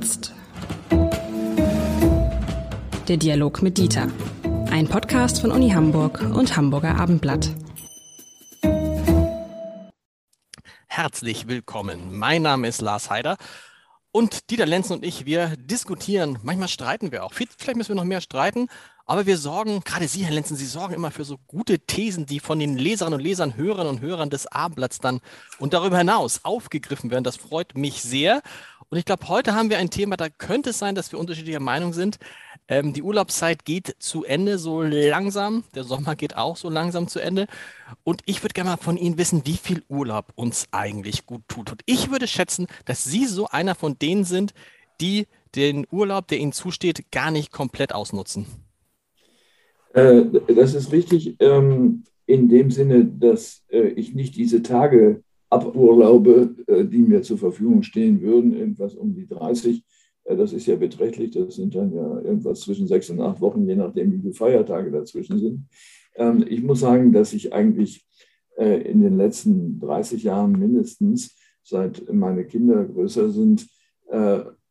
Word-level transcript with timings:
Jetzt. 0.00 0.32
Der 3.08 3.16
Dialog 3.16 3.62
mit 3.62 3.78
Dieter. 3.78 4.06
Ein 4.70 4.86
Podcast 4.86 5.40
von 5.40 5.50
Uni 5.50 5.70
Hamburg 5.70 6.20
und 6.20 6.56
Hamburger 6.56 6.94
Abendblatt. 6.94 7.50
Herzlich 10.86 11.48
willkommen. 11.48 12.16
Mein 12.16 12.42
Name 12.42 12.68
ist 12.68 12.80
Lars 12.80 13.10
Heider 13.10 13.38
und 14.12 14.50
Dieter 14.50 14.66
Lenz 14.66 14.88
und 14.92 15.04
ich, 15.04 15.26
wir 15.26 15.56
diskutieren. 15.56 16.38
Manchmal 16.44 16.68
streiten 16.68 17.10
wir 17.10 17.24
auch. 17.24 17.32
Vielleicht 17.32 17.76
müssen 17.76 17.88
wir 17.88 17.96
noch 17.96 18.04
mehr 18.04 18.20
streiten, 18.20 18.68
aber 19.04 19.24
wir 19.24 19.38
sorgen, 19.38 19.80
gerade 19.84 20.06
Sie, 20.06 20.24
Herr 20.24 20.34
Lenzen, 20.34 20.54
Sie 20.54 20.66
sorgen 20.66 20.92
immer 20.92 21.10
für 21.10 21.24
so 21.24 21.38
gute 21.46 21.78
Thesen, 21.78 22.26
die 22.26 22.40
von 22.40 22.58
den 22.58 22.76
Leserinnen 22.76 23.18
und 23.18 23.24
Lesern, 23.24 23.56
Hörerinnen 23.56 23.96
und 23.96 24.00
Hörern 24.00 24.28
des 24.28 24.46
Abendblatts 24.46 24.98
dann 24.98 25.20
und 25.58 25.72
darüber 25.72 25.96
hinaus 25.98 26.44
aufgegriffen 26.44 27.10
werden. 27.10 27.24
Das 27.24 27.36
freut 27.36 27.76
mich 27.76 28.02
sehr. 28.02 28.42
Und 28.90 28.96
ich 28.96 29.04
glaube, 29.04 29.28
heute 29.28 29.54
haben 29.54 29.68
wir 29.68 29.78
ein 29.78 29.90
Thema, 29.90 30.16
da 30.16 30.28
könnte 30.30 30.70
es 30.70 30.78
sein, 30.78 30.94
dass 30.94 31.12
wir 31.12 31.18
unterschiedlicher 31.18 31.60
Meinung 31.60 31.92
sind. 31.92 32.18
Ähm, 32.68 32.94
die 32.94 33.02
Urlaubszeit 33.02 33.64
geht 33.64 33.96
zu 33.98 34.24
Ende 34.24 34.58
so 34.58 34.82
langsam. 34.82 35.64
Der 35.74 35.84
Sommer 35.84 36.16
geht 36.16 36.36
auch 36.36 36.56
so 36.56 36.70
langsam 36.70 37.06
zu 37.06 37.18
Ende. 37.18 37.46
Und 38.02 38.22
ich 38.24 38.42
würde 38.42 38.54
gerne 38.54 38.70
mal 38.70 38.76
von 38.76 38.96
Ihnen 38.96 39.18
wissen, 39.18 39.42
wie 39.44 39.56
viel 39.56 39.82
Urlaub 39.88 40.32
uns 40.36 40.68
eigentlich 40.70 41.26
gut 41.26 41.42
tut. 41.48 41.70
Und 41.70 41.82
ich 41.84 42.10
würde 42.10 42.26
schätzen, 42.26 42.66
dass 42.86 43.04
Sie 43.04 43.26
so 43.26 43.48
einer 43.48 43.74
von 43.74 43.98
denen 43.98 44.24
sind, 44.24 44.54
die 45.00 45.26
den 45.54 45.86
Urlaub, 45.90 46.28
der 46.28 46.38
Ihnen 46.38 46.52
zusteht, 46.52 47.10
gar 47.10 47.30
nicht 47.30 47.52
komplett 47.52 47.94
ausnutzen. 47.94 48.46
Äh, 49.92 50.24
das 50.54 50.74
ist 50.74 50.92
richtig 50.92 51.36
ähm, 51.40 52.04
in 52.26 52.48
dem 52.48 52.70
Sinne, 52.70 53.04
dass 53.04 53.62
äh, 53.70 53.88
ich 53.88 54.14
nicht 54.14 54.36
diese 54.36 54.62
Tage 54.62 55.22
aburlaube, 55.50 56.54
äh, 56.66 56.84
die 56.84 57.02
mir 57.02 57.22
zur 57.22 57.38
Verfügung 57.38 57.82
stehen 57.82 58.20
würden, 58.20 58.54
irgendwas 58.54 58.94
um 58.94 59.14
die 59.14 59.26
30. 59.26 59.84
Das 60.24 60.52
ist 60.52 60.66
ja 60.66 60.76
beträchtlich, 60.76 61.30
das 61.30 61.56
sind 61.56 61.74
dann 61.74 61.92
ja 61.92 62.20
irgendwas 62.20 62.60
zwischen 62.60 62.86
sechs 62.86 63.08
und 63.08 63.20
acht 63.20 63.40
Wochen, 63.40 63.66
je 63.66 63.76
nachdem, 63.76 64.12
wie 64.12 64.20
viele 64.20 64.34
Feiertage 64.34 64.90
dazwischen 64.90 65.38
sind. 65.38 65.66
Ähm, 66.16 66.44
ich 66.46 66.62
muss 66.62 66.80
sagen, 66.80 67.12
dass 67.12 67.32
ich 67.32 67.52
eigentlich 67.52 68.04
in 68.60 69.02
den 69.02 69.16
letzten 69.16 69.78
30 69.78 70.24
Jahren 70.24 70.50
mindestens, 70.50 71.36
seit 71.62 72.12
meine 72.12 72.44
Kinder 72.44 72.84
größer 72.84 73.30
sind, 73.30 73.68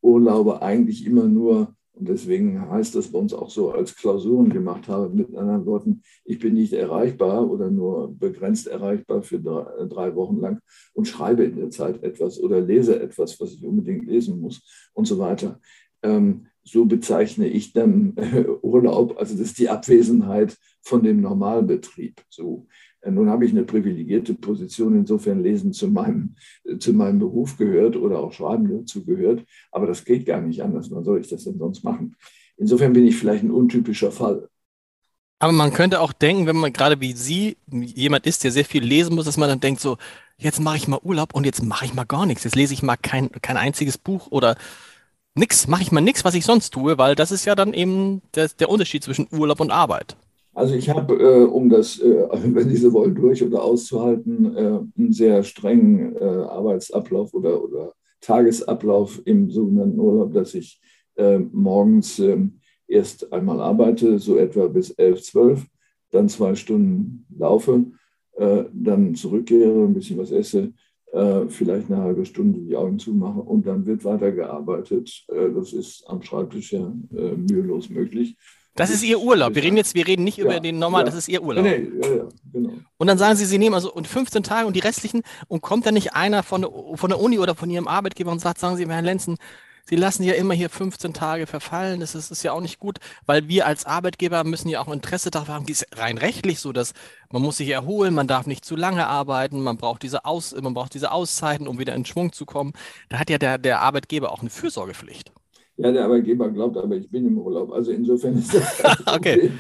Urlaube 0.02 0.61
eigentlich 0.61 1.05
immer 1.05 1.23
nur 1.23 1.77
und 1.98 2.08
deswegen 2.08 2.70
heißt 2.70 2.94
das 2.95 3.12
bei 3.12 3.17
uns 3.17 3.34
auch 3.34 3.50
so 3.50 3.72
als 3.72 3.95
Klausuren 3.95 4.50
gemacht 4.50 4.88
habe. 4.88 5.09
Mit 5.09 5.36
anderen 5.36 5.66
Worten, 5.66 6.02
ich 6.26 6.38
bin 6.38 6.54
nicht 6.54 6.73
erreichbar 6.73 7.50
oder 7.50 7.72
nur 7.72 8.14
begrenzt 8.16 8.67
erreichbar 8.67 9.23
für 9.23 9.39
drei, 9.39 10.16
Wochen 10.16 10.39
lang 10.39 10.59
und 10.94 11.08
schreibe 11.08 11.44
in 11.44 11.56
der 11.56 11.70
Zeit 11.72 12.04
etwas 12.04 12.39
oder 12.39 12.62
lese 12.62 13.00
etwas, 13.00 13.39
was 13.39 13.54
ich 13.54 13.66
unbedingt 13.66 14.06
lesen 14.06 14.39
muss 14.39 14.89
und 14.94 15.06
so 15.06 15.17
weiter. 15.17 15.59
Ähm, 16.04 16.48
so 16.64 16.86
bezeichne 16.86 17.48
ich 17.48 17.73
dann 17.73 18.14
äh, 18.17 18.45
Urlaub. 18.61 19.17
Also 19.17 19.34
das 19.34 19.48
ist 19.48 19.59
die 19.59 19.70
Abwesenheit 19.70 20.56
von 20.82 21.02
dem 21.04 21.22
Normalbetrieb. 21.22 22.22
So. 22.30 22.67
Äh, 23.02 23.12
nun 23.12 23.30
habe 23.30 23.45
ich 23.45 23.52
eine 23.52 23.64
privilegierte 23.64 24.34
Position, 24.34 24.95
insofern 24.95 25.42
Lesen 25.42 25.73
zu 25.73 25.88
meinem, 25.88 26.36
äh, 26.64 26.78
zu 26.78 26.94
meinem 26.94 27.20
Beruf 27.20 27.58
gehört 27.58 27.95
oder 27.95 28.20
auch 28.20 28.34
Schreiben 28.34 28.70
dazu 28.70 29.06
gehört. 29.06 29.45
Aber 29.72 29.88
das 29.88 30.06
geht 30.06 30.26
gar 30.26 30.42
nicht 30.42 30.62
anders. 30.64 30.92
Wann 30.92 31.04
soll 31.04 31.20
ich 31.22 31.28
das 31.28 31.44
denn 31.44 31.58
sonst 31.58 31.84
machen? 31.84 32.16
Insofern 32.58 32.94
bin 32.94 33.06
ich 33.06 33.16
vielleicht 33.16 33.44
ein 33.44 33.52
untypischer 33.52 34.12
Fall. 34.12 34.50
Aber 35.39 35.52
man 35.52 35.72
könnte 35.72 36.02
auch 36.02 36.14
denken, 36.14 36.48
wenn 36.48 36.56
man 36.56 36.73
gerade 36.73 37.00
wie 37.00 37.14
Sie 37.14 37.58
jemand 37.72 38.26
ist, 38.26 38.44
der 38.44 38.52
sehr 38.52 38.66
viel 38.66 38.84
lesen 38.84 39.14
muss, 39.14 39.26
dass 39.26 39.38
man 39.38 39.50
dann 39.50 39.59
denkt 39.59 39.80
so, 39.80 39.98
jetzt 40.38 40.59
mache 40.59 40.78
ich 40.78 40.88
mal 40.88 41.00
Urlaub 41.04 41.36
und 41.36 41.45
jetzt 41.45 41.64
mache 41.64 41.86
ich 41.86 41.94
mal 41.94 42.06
gar 42.06 42.26
nichts. 42.26 42.44
Jetzt 42.44 42.56
lese 42.56 42.73
ich 42.73 42.82
mal 42.82 42.98
kein, 42.98 43.32
kein 43.32 43.58
einziges 43.58 44.00
Buch 44.00 44.28
oder 44.32 44.56
nichts, 45.36 45.67
mache 45.67 45.84
ich 45.84 45.92
mal 45.92 46.02
nichts, 46.02 46.26
was 46.26 46.34
ich 46.34 46.45
sonst 46.45 46.72
tue, 46.72 46.98
weil 46.98 47.14
das 47.14 47.32
ist 47.32 47.45
ja 47.45 47.54
dann 47.54 47.73
eben 47.73 48.23
der, 48.34 48.50
der 48.50 48.70
Unterschied 48.70 49.04
zwischen 49.04 49.28
Urlaub 49.32 49.59
und 49.59 49.70
Arbeit. 49.70 50.17
Also 50.58 50.73
ich 50.73 50.90
habe, 50.90 51.14
äh, 51.14 51.44
um 51.44 51.70
das, 51.70 52.00
äh, 52.00 52.28
wenn 52.44 52.68
Sie 52.68 52.78
so 52.78 52.92
wollen, 52.92 53.14
durch 53.14 53.44
oder 53.44 53.64
auszuhalten, 53.64 54.58
äh, 54.58 54.80
einen 54.98 55.14
sehr 55.14 55.44
strengen 55.44 56.16
äh, 56.16 56.23
Arbeitsablauf 56.23 57.32
oder, 57.36 57.64
oder 57.64 57.94
Tagesablauf 58.22 59.22
im 59.26 59.52
sogenannten 59.52 60.00
Urlaub, 60.00 60.34
dass 60.34 60.56
ich 60.56 60.82
äh, 61.16 61.38
morgens 61.38 62.18
ähm, 62.18 62.60
erst 62.88 63.32
einmal 63.32 63.62
arbeite, 63.62 64.18
so 64.18 64.38
etwa 64.38 64.68
bis 64.68 64.90
11, 64.90 65.22
12, 65.22 65.66
dann 66.10 66.28
zwei 66.28 66.56
Stunden 66.56 67.28
laufe, 67.38 67.86
äh, 68.38 68.64
dann 68.74 69.14
zurückkehre, 69.14 69.84
ein 69.86 69.94
bisschen 69.94 70.18
was 70.18 70.32
esse, 70.32 70.74
vielleicht 71.48 71.89
eine 71.89 72.02
halbe 72.02 72.26
Stunde 72.26 72.60
die 72.60 72.76
Augen 72.76 73.00
zumache 73.00 73.39
und 73.39 73.66
dann 73.66 73.86
wird 73.86 74.04
weitergearbeitet. 74.04 75.26
das 75.56 75.72
ist 75.72 76.04
am 76.06 76.22
Schreibtisch 76.22 76.74
ja 76.74 76.94
mühelos 77.10 77.89
möglich. 77.89 78.36
Das 78.77 78.89
ist 78.89 79.04
Ihr 79.04 79.20
Urlaub. 79.20 79.55
Wir 79.55 79.64
reden 79.64 79.76
jetzt, 79.76 79.95
wir 79.95 80.08
reden 80.08 80.23
nicht 80.23 80.38
ja, 80.38 80.45
über 80.45 80.60
den 80.60 80.80
normalen, 80.80 81.05
ja. 81.05 81.11
das 81.11 81.20
ist 81.20 81.27
Ihr 81.27 81.42
Urlaub. 81.42 81.64
Nee, 81.64 81.80
nee, 81.80 82.08
ja, 82.08 82.23
genau. 82.54 82.73
Und 82.98 83.08
dann 83.08 83.17
sagen 83.17 83.36
Sie, 83.36 83.45
Sie 83.45 83.58
nehmen 83.58 83.76
also 83.76 83.92
und 83.92 84.08
15 84.08 84.43
Tage 84.43 84.67
und 84.67 84.76
die 84.76 84.80
restlichen 84.80 85.23
und 85.48 85.61
kommt 85.61 85.86
dann 85.86 85.95
nicht 85.95 86.14
einer 86.14 86.43
von 86.43 86.61
der, 86.61 86.71
von 86.95 87.10
der 87.10 87.20
Uni 87.20 87.39
oder 87.39 87.55
von 87.55 87.70
Ihrem 87.70 87.88
Arbeitgeber 87.88 88.32
und 88.32 88.39
sagt, 88.39 88.60
sagen 88.60 88.77
Sie, 88.77 88.88
Herr 88.88 89.02
Lenzen, 89.02 89.38
Sie 89.89 89.95
lassen 89.95 90.23
ja 90.23 90.33
immer 90.33 90.54
hier 90.54 90.70
15 90.70 91.14
Tage 91.14 91.48
verfallen. 91.48 92.02
Das 92.02 92.14
ist, 92.14 92.30
ist 92.30 92.43
ja 92.43 92.52
auch 92.52 92.60
nicht 92.60 92.77
gut, 92.77 92.99
weil 93.26 93.48
wir 93.48 93.65
als 93.65 93.86
Arbeitgeber 93.86 94.43
müssen 94.43 94.67
ja 94.67 94.82
auch 94.82 94.89
Interesse 94.89 95.32
darauf 95.32 95.48
haben. 95.48 95.65
Die 95.65 95.71
ist 95.71 95.88
rein 95.95 96.17
rechtlich 96.17 96.59
so, 96.59 96.73
dass 96.73 96.94
man 97.32 97.42
muss 97.42 97.58
sich 97.58 97.70
erholen, 97.70 98.14
man 98.14 98.27
darf 98.27 98.48
nicht 98.48 98.65
zu 98.65 98.76
lange 98.76 99.08
arbeiten, 99.08 99.61
man 99.61 99.77
braucht 99.77 100.04
diese 100.04 100.26
Aus, 100.26 100.54
man 100.59 100.73
braucht 100.73 100.94
diese 100.94 101.11
Auszeiten, 101.11 101.67
um 101.67 101.80
wieder 101.80 101.95
in 101.95 102.05
Schwung 102.05 102.33
zu 102.33 102.45
kommen. 102.45 102.73
Da 103.08 103.17
hat 103.17 103.30
ja 103.30 103.38
der, 103.38 103.58
der 103.58 103.80
Arbeitgeber 103.80 104.32
auch 104.33 104.42
eine 104.42 104.49
Fürsorgepflicht. 104.49 105.32
Ja, 105.77 105.92
der 105.92 106.05
Arbeitgeber 106.05 106.49
glaubt 106.49 106.77
aber, 106.77 106.95
ich 106.95 107.10
bin 107.10 107.27
im 107.27 107.38
Urlaub. 107.38 107.71
Also 107.71 107.92
insofern 107.92 108.38
ist 108.38 108.54
das. 108.54 108.83
okay. 109.15 109.52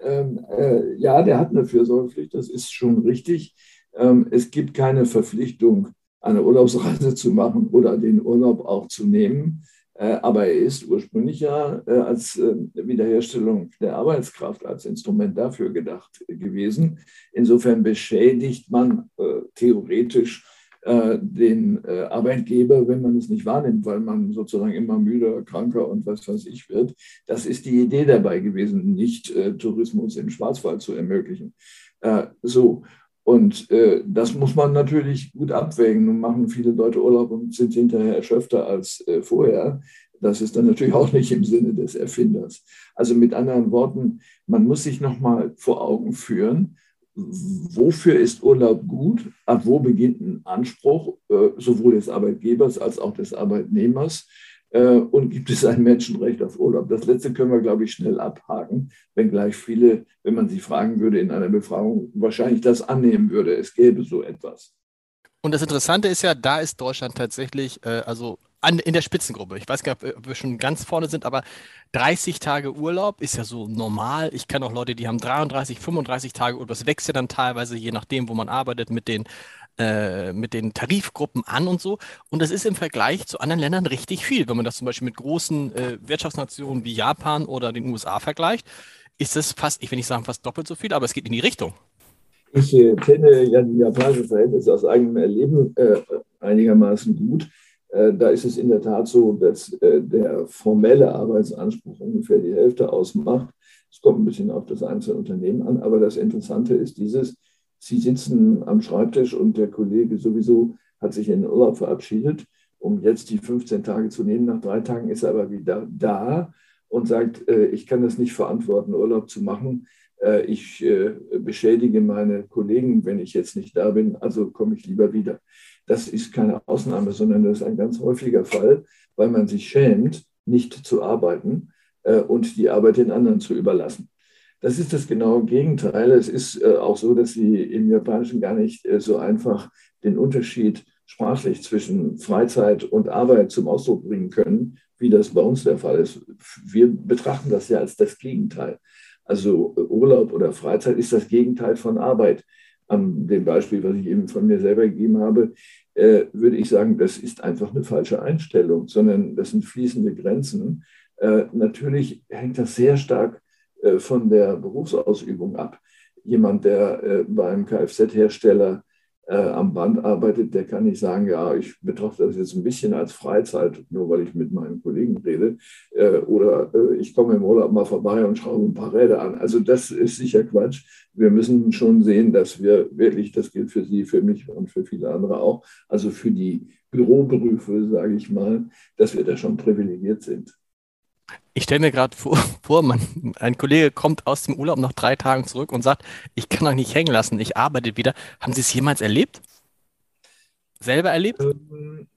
Ähm, 0.00 0.44
äh, 0.56 0.94
ja, 0.96 1.22
der 1.22 1.38
hat 1.38 1.50
eine 1.50 1.64
Fürsorgepflicht, 1.64 2.34
das 2.34 2.48
ist 2.48 2.72
schon 2.72 3.04
richtig. 3.06 3.54
Ähm, 3.94 4.26
es 4.30 4.50
gibt 4.50 4.74
keine 4.74 5.06
Verpflichtung, 5.06 5.88
eine 6.20 6.42
Urlaubsreise 6.42 7.14
zu 7.14 7.30
machen 7.30 7.68
oder 7.68 7.96
den 7.96 8.24
Urlaub 8.24 8.64
auch 8.64 8.88
zu 8.88 9.06
nehmen. 9.06 9.62
Äh, 9.94 10.18
aber 10.22 10.46
er 10.46 10.54
ist 10.54 10.86
ursprünglich 10.88 11.40
ja 11.40 11.80
äh, 11.86 11.98
als 11.98 12.36
äh, 12.36 12.54
Wiederherstellung 12.74 13.70
der 13.80 13.96
Arbeitskraft, 13.96 14.66
als 14.66 14.86
Instrument 14.86 15.38
dafür 15.38 15.70
gedacht 15.70 16.24
gewesen. 16.26 16.98
Insofern 17.32 17.82
beschädigt 17.82 18.70
man 18.70 19.10
äh, 19.16 19.42
theoretisch 19.54 20.44
äh, 20.84 21.18
den 21.20 21.82
äh, 21.84 22.02
Arbeitgeber, 22.02 22.86
wenn 22.86 23.02
man 23.02 23.16
es 23.16 23.28
nicht 23.28 23.46
wahrnimmt, 23.46 23.84
weil 23.84 24.00
man 24.00 24.32
sozusagen 24.32 24.72
immer 24.72 24.98
müder, 24.98 25.42
kranker 25.42 25.88
und 25.88 26.06
was 26.06 26.26
weiß 26.28 26.46
ich 26.46 26.68
wird. 26.68 26.94
Das 27.26 27.46
ist 27.46 27.64
die 27.64 27.80
Idee 27.80 28.04
dabei 28.04 28.40
gewesen, 28.40 28.94
nicht 28.94 29.34
äh, 29.34 29.54
Tourismus 29.54 30.16
im 30.16 30.30
Schwarzwald 30.30 30.82
zu 30.82 30.94
ermöglichen. 30.94 31.54
so. 32.42 32.82
Und 33.26 33.70
äh, 33.70 34.02
das 34.06 34.34
muss 34.34 34.54
man 34.54 34.74
natürlich 34.74 35.32
gut 35.32 35.50
abwägen. 35.50 36.04
Nun 36.04 36.20
machen 36.20 36.48
viele 36.48 36.72
Leute 36.72 37.02
Urlaub 37.02 37.30
und 37.30 37.54
sind 37.54 37.72
hinterher 37.72 38.16
erschöpfter 38.16 38.66
als 38.66 39.02
äh, 39.08 39.22
vorher. 39.22 39.80
Das 40.20 40.42
ist 40.42 40.56
dann 40.56 40.66
natürlich 40.66 40.92
auch 40.94 41.12
nicht 41.12 41.32
im 41.32 41.44
Sinne 41.44 41.74
des 41.74 41.94
Erfinders. 41.94 42.62
Also 42.94 43.14
mit 43.14 43.32
anderen 43.34 43.70
Worten, 43.70 44.20
man 44.46 44.64
muss 44.64 44.84
sich 44.84 45.00
nochmal 45.00 45.54
vor 45.56 45.80
Augen 45.80 46.12
führen, 46.12 46.76
wofür 47.14 48.18
ist 48.18 48.42
Urlaub 48.42 48.86
gut, 48.86 49.26
ab 49.46 49.62
wo 49.64 49.78
beginnt 49.78 50.20
ein 50.20 50.40
Anspruch 50.44 51.16
äh, 51.28 51.50
sowohl 51.58 51.94
des 51.94 52.08
Arbeitgebers 52.08 52.78
als 52.78 52.98
auch 52.98 53.12
des 53.14 53.32
Arbeitnehmers 53.32 54.26
äh, 54.70 54.96
und 54.96 55.30
gibt 55.30 55.48
es 55.50 55.64
ein 55.64 55.82
Menschenrecht 55.82 56.42
auf 56.42 56.58
Urlaub. 56.58 56.88
Das 56.88 57.06
letzte 57.06 57.32
können 57.32 57.52
wir, 57.52 57.60
glaube 57.60 57.84
ich, 57.84 57.92
schnell 57.92 58.18
abhaken, 58.18 58.90
wenngleich 59.14 59.54
viele, 59.54 60.06
wenn 60.24 60.34
man 60.34 60.48
sie 60.48 60.58
fragen 60.58 60.98
würde 61.00 61.20
in 61.20 61.30
einer 61.30 61.48
Befragung, 61.48 62.10
wahrscheinlich 62.14 62.60
das 62.60 62.82
annehmen 62.82 63.30
würde, 63.30 63.54
es 63.54 63.74
gäbe 63.74 64.02
so 64.02 64.22
etwas. 64.22 64.74
Und 65.42 65.52
das 65.52 65.62
Interessante 65.62 66.08
ist 66.08 66.22
ja, 66.22 66.34
da 66.34 66.60
ist 66.60 66.80
Deutschland 66.80 67.14
tatsächlich, 67.14 67.78
äh, 67.84 68.02
also 68.06 68.38
an, 68.64 68.78
in 68.78 68.92
der 68.92 69.02
Spitzengruppe. 69.02 69.58
Ich 69.58 69.68
weiß 69.68 69.82
gar 69.82 69.96
nicht, 70.02 70.16
ob 70.16 70.26
wir 70.26 70.34
schon 70.34 70.58
ganz 70.58 70.84
vorne 70.84 71.08
sind, 71.08 71.24
aber 71.24 71.42
30 71.92 72.40
Tage 72.40 72.74
Urlaub 72.74 73.20
ist 73.20 73.36
ja 73.36 73.44
so 73.44 73.68
normal. 73.68 74.30
Ich 74.32 74.48
kenne 74.48 74.66
auch 74.66 74.72
Leute, 74.72 74.94
die 74.94 75.06
haben 75.06 75.18
33, 75.18 75.78
35 75.78 76.32
Tage 76.32 76.56
Urlaub. 76.56 76.68
Das 76.68 76.86
wächst 76.86 77.06
ja 77.06 77.12
dann 77.12 77.28
teilweise, 77.28 77.76
je 77.76 77.92
nachdem, 77.92 78.28
wo 78.28 78.34
man 78.34 78.48
arbeitet, 78.48 78.90
mit 78.90 79.06
den, 79.06 79.24
äh, 79.78 80.32
mit 80.32 80.54
den 80.54 80.74
Tarifgruppen 80.74 81.44
an 81.46 81.68
und 81.68 81.80
so. 81.80 81.98
Und 82.30 82.42
das 82.42 82.50
ist 82.50 82.66
im 82.66 82.74
Vergleich 82.74 83.26
zu 83.26 83.38
anderen 83.38 83.60
Ländern 83.60 83.86
richtig 83.86 84.24
viel. 84.24 84.48
Wenn 84.48 84.56
man 84.56 84.64
das 84.64 84.76
zum 84.76 84.86
Beispiel 84.86 85.06
mit 85.06 85.16
großen 85.16 85.74
äh, 85.74 85.98
Wirtschaftsnationen 86.00 86.84
wie 86.84 86.94
Japan 86.94 87.46
oder 87.46 87.72
den 87.72 87.88
USA 87.90 88.18
vergleicht, 88.18 88.66
ist 89.18 89.36
das 89.36 89.52
fast, 89.52 89.82
ich 89.82 89.90
will 89.90 89.96
nicht 89.96 90.06
sagen 90.06 90.24
fast 90.24 90.44
doppelt 90.44 90.66
so 90.66 90.74
viel, 90.74 90.92
aber 90.92 91.04
es 91.04 91.12
geht 91.12 91.26
in 91.26 91.32
die 91.32 91.40
Richtung. 91.40 91.74
Ich 92.52 92.72
äh, 92.74 92.94
kenne 92.94 93.42
ja 93.44 93.62
die 93.62 93.78
japanischen 93.78 94.28
Verhältnisse 94.28 94.72
aus 94.72 94.84
eigenem 94.84 95.16
Erleben 95.16 95.74
äh, 95.76 95.96
einigermaßen 96.40 97.16
gut. 97.16 97.48
Äh, 97.94 98.12
da 98.12 98.30
ist 98.30 98.44
es 98.44 98.58
in 98.58 98.68
der 98.68 98.80
Tat 98.80 99.06
so, 99.06 99.32
dass 99.32 99.72
äh, 99.74 100.02
der 100.02 100.46
formelle 100.48 101.14
Arbeitsanspruch 101.14 102.00
ungefähr 102.00 102.38
die 102.38 102.52
Hälfte 102.52 102.92
ausmacht. 102.92 103.54
Es 103.90 104.00
kommt 104.00 104.18
ein 104.18 104.24
bisschen 104.24 104.50
auf 104.50 104.66
das 104.66 104.82
einzelne 104.82 105.18
Unternehmen 105.18 105.62
an, 105.62 105.80
aber 105.80 106.00
das 106.00 106.16
Interessante 106.16 106.74
ist 106.74 106.98
dieses, 106.98 107.36
Sie 107.78 107.98
sitzen 107.98 108.66
am 108.66 108.80
Schreibtisch 108.80 109.34
und 109.34 109.56
der 109.56 109.70
Kollege 109.70 110.18
sowieso 110.18 110.74
hat 111.00 111.12
sich 111.12 111.28
in 111.28 111.42
den 111.42 111.50
Urlaub 111.50 111.76
verabschiedet 111.76 112.46
um 112.78 113.00
jetzt 113.00 113.30
die 113.30 113.38
15 113.38 113.82
Tage 113.82 114.10
zu 114.10 114.24
nehmen. 114.24 114.44
Nach 114.44 114.60
drei 114.60 114.80
Tagen 114.80 115.08
ist 115.08 115.22
er 115.22 115.30
aber 115.30 115.50
wieder 115.50 115.88
da 115.90 116.52
und 116.88 117.08
sagt, 117.08 117.48
äh, 117.48 117.66
ich 117.68 117.86
kann 117.86 118.02
das 118.02 118.18
nicht 118.18 118.34
verantworten, 118.34 118.92
Urlaub 118.92 119.30
zu 119.30 119.42
machen. 119.42 119.86
Ich 120.46 120.82
beschädige 121.38 122.00
meine 122.00 122.44
Kollegen, 122.44 123.04
wenn 123.04 123.18
ich 123.18 123.34
jetzt 123.34 123.56
nicht 123.56 123.76
da 123.76 123.90
bin, 123.90 124.16
also 124.16 124.50
komme 124.50 124.74
ich 124.74 124.86
lieber 124.86 125.12
wieder. 125.12 125.40
Das 125.86 126.08
ist 126.08 126.32
keine 126.32 126.66
Ausnahme, 126.66 127.12
sondern 127.12 127.44
das 127.44 127.58
ist 127.58 127.62
ein 127.62 127.76
ganz 127.76 128.00
häufiger 128.00 128.44
Fall, 128.44 128.84
weil 129.16 129.28
man 129.28 129.46
sich 129.46 129.68
schämt, 129.68 130.24
nicht 130.46 130.72
zu 130.86 131.02
arbeiten 131.02 131.70
und 132.28 132.56
die 132.56 132.70
Arbeit 132.70 132.96
den 132.96 133.10
anderen 133.10 133.40
zu 133.40 133.54
überlassen. 133.54 134.08
Das 134.60 134.78
ist 134.78 134.92
das 134.92 135.06
genaue 135.06 135.44
Gegenteil. 135.44 136.10
Es 136.12 136.28
ist 136.28 136.64
auch 136.64 136.96
so, 136.96 137.14
dass 137.14 137.32
Sie 137.32 137.62
im 137.62 137.90
Japanischen 137.90 138.40
gar 138.40 138.54
nicht 138.54 138.86
so 138.98 139.18
einfach 139.18 139.70
den 140.02 140.18
Unterschied 140.18 140.84
sprachlich 141.06 141.62
zwischen 141.62 142.16
Freizeit 142.18 142.82
und 142.84 143.10
Arbeit 143.10 143.50
zum 143.50 143.68
Ausdruck 143.68 144.08
bringen 144.08 144.30
können, 144.30 144.78
wie 144.98 145.10
das 145.10 145.30
bei 145.30 145.42
uns 145.42 145.64
der 145.64 145.76
Fall 145.76 145.98
ist. 145.98 146.24
Wir 146.64 146.90
betrachten 146.90 147.50
das 147.50 147.68
ja 147.68 147.78
als 147.78 147.96
das 147.96 148.18
Gegenteil. 148.18 148.78
Also 149.26 149.74
Urlaub 149.76 150.32
oder 150.32 150.52
Freizeit 150.52 150.98
ist 150.98 151.12
das 151.12 151.28
Gegenteil 151.28 151.76
von 151.76 151.98
Arbeit. 151.98 152.44
An 152.94 153.26
dem 153.26 153.44
Beispiel, 153.44 153.82
was 153.82 153.96
ich 153.96 154.06
eben 154.06 154.28
von 154.28 154.46
mir 154.46 154.60
selber 154.60 154.82
gegeben 154.82 155.18
habe, 155.18 155.52
äh, 155.94 156.26
würde 156.32 156.56
ich 156.56 156.68
sagen, 156.68 156.98
das 156.98 157.18
ist 157.18 157.42
einfach 157.42 157.74
eine 157.74 157.84
falsche 157.84 158.22
Einstellung, 158.22 158.88
sondern 158.88 159.36
das 159.36 159.50
sind 159.50 159.64
fließende 159.64 160.14
Grenzen. 160.14 160.84
Äh, 161.16 161.44
natürlich 161.52 162.22
hängt 162.28 162.58
das 162.58 162.74
sehr 162.76 162.96
stark 162.96 163.40
äh, 163.82 163.98
von 163.98 164.28
der 164.28 164.56
Berufsausübung 164.56 165.56
ab. 165.56 165.78
Jemand, 166.26 166.64
der 166.64 167.26
beim 167.28 167.66
Kfz-Hersteller 167.66 168.82
äh, 169.26 169.36
am 169.36 169.72
Band 169.72 170.04
arbeitet, 170.04 170.54
der 170.54 170.64
kann 170.64 170.84
nicht 170.84 170.98
sagen, 170.98 171.26
ja, 171.28 171.54
ich 171.54 171.80
betrachte 171.80 172.26
das 172.26 172.36
jetzt 172.36 172.54
ein 172.54 172.62
bisschen 172.62 172.92
als 172.92 173.12
Freizeit, 173.12 173.84
nur 173.90 174.08
weil 174.08 174.22
ich 174.22 174.34
mit 174.34 174.52
meinen 174.52 174.82
Kollegen 174.82 175.16
rede. 175.18 175.56
Äh, 175.92 176.18
oder 176.18 176.70
äh, 176.74 176.96
ich 176.96 177.14
komme 177.14 177.34
im 177.34 177.44
Urlaub 177.44 177.72
mal 177.72 177.84
vorbei 177.84 178.24
und 178.24 178.38
schraube 178.38 178.66
ein 178.66 178.74
paar 178.74 178.92
Räder 178.92 179.22
an. 179.22 179.36
Also 179.36 179.60
das 179.60 179.90
ist 179.90 180.16
sicher 180.16 180.44
Quatsch. 180.44 180.84
Wir 181.14 181.30
müssen 181.30 181.72
schon 181.72 182.02
sehen, 182.02 182.32
dass 182.32 182.62
wir 182.62 182.88
wirklich, 182.92 183.32
das 183.32 183.50
gilt 183.50 183.70
für 183.70 183.84
Sie, 183.84 184.04
für 184.04 184.22
mich 184.22 184.48
und 184.48 184.70
für 184.70 184.84
viele 184.84 185.10
andere 185.10 185.40
auch, 185.40 185.64
also 185.88 186.10
für 186.10 186.30
die 186.30 186.68
Büroberufe, 186.90 187.88
sage 187.88 188.14
ich 188.14 188.30
mal, 188.30 188.64
dass 188.96 189.16
wir 189.16 189.24
da 189.24 189.36
schon 189.36 189.56
privilegiert 189.56 190.22
sind. 190.22 190.54
Ich 191.54 191.64
stelle 191.64 191.80
mir 191.80 191.92
gerade 191.92 192.16
vor, 192.16 192.36
vor 192.62 192.82
man, 192.82 193.00
ein 193.36 193.56
Kollege 193.56 193.90
kommt 193.90 194.26
aus 194.26 194.42
dem 194.44 194.56
Urlaub 194.56 194.78
nach 194.78 194.92
drei 194.92 195.16
Tagen 195.16 195.46
zurück 195.46 195.72
und 195.72 195.82
sagt, 195.82 196.04
ich 196.34 196.48
kann 196.48 196.66
euch 196.66 196.74
nicht 196.74 196.94
hängen 196.94 197.12
lassen, 197.12 197.38
ich 197.38 197.56
arbeite 197.56 197.96
wieder. 197.96 198.14
Haben 198.40 198.52
Sie 198.52 198.60
es 198.60 198.72
jemals 198.74 199.00
erlebt? 199.00 199.40
Selber 200.80 201.10
erlebt? 201.10 201.40
Ähm, 201.40 202.08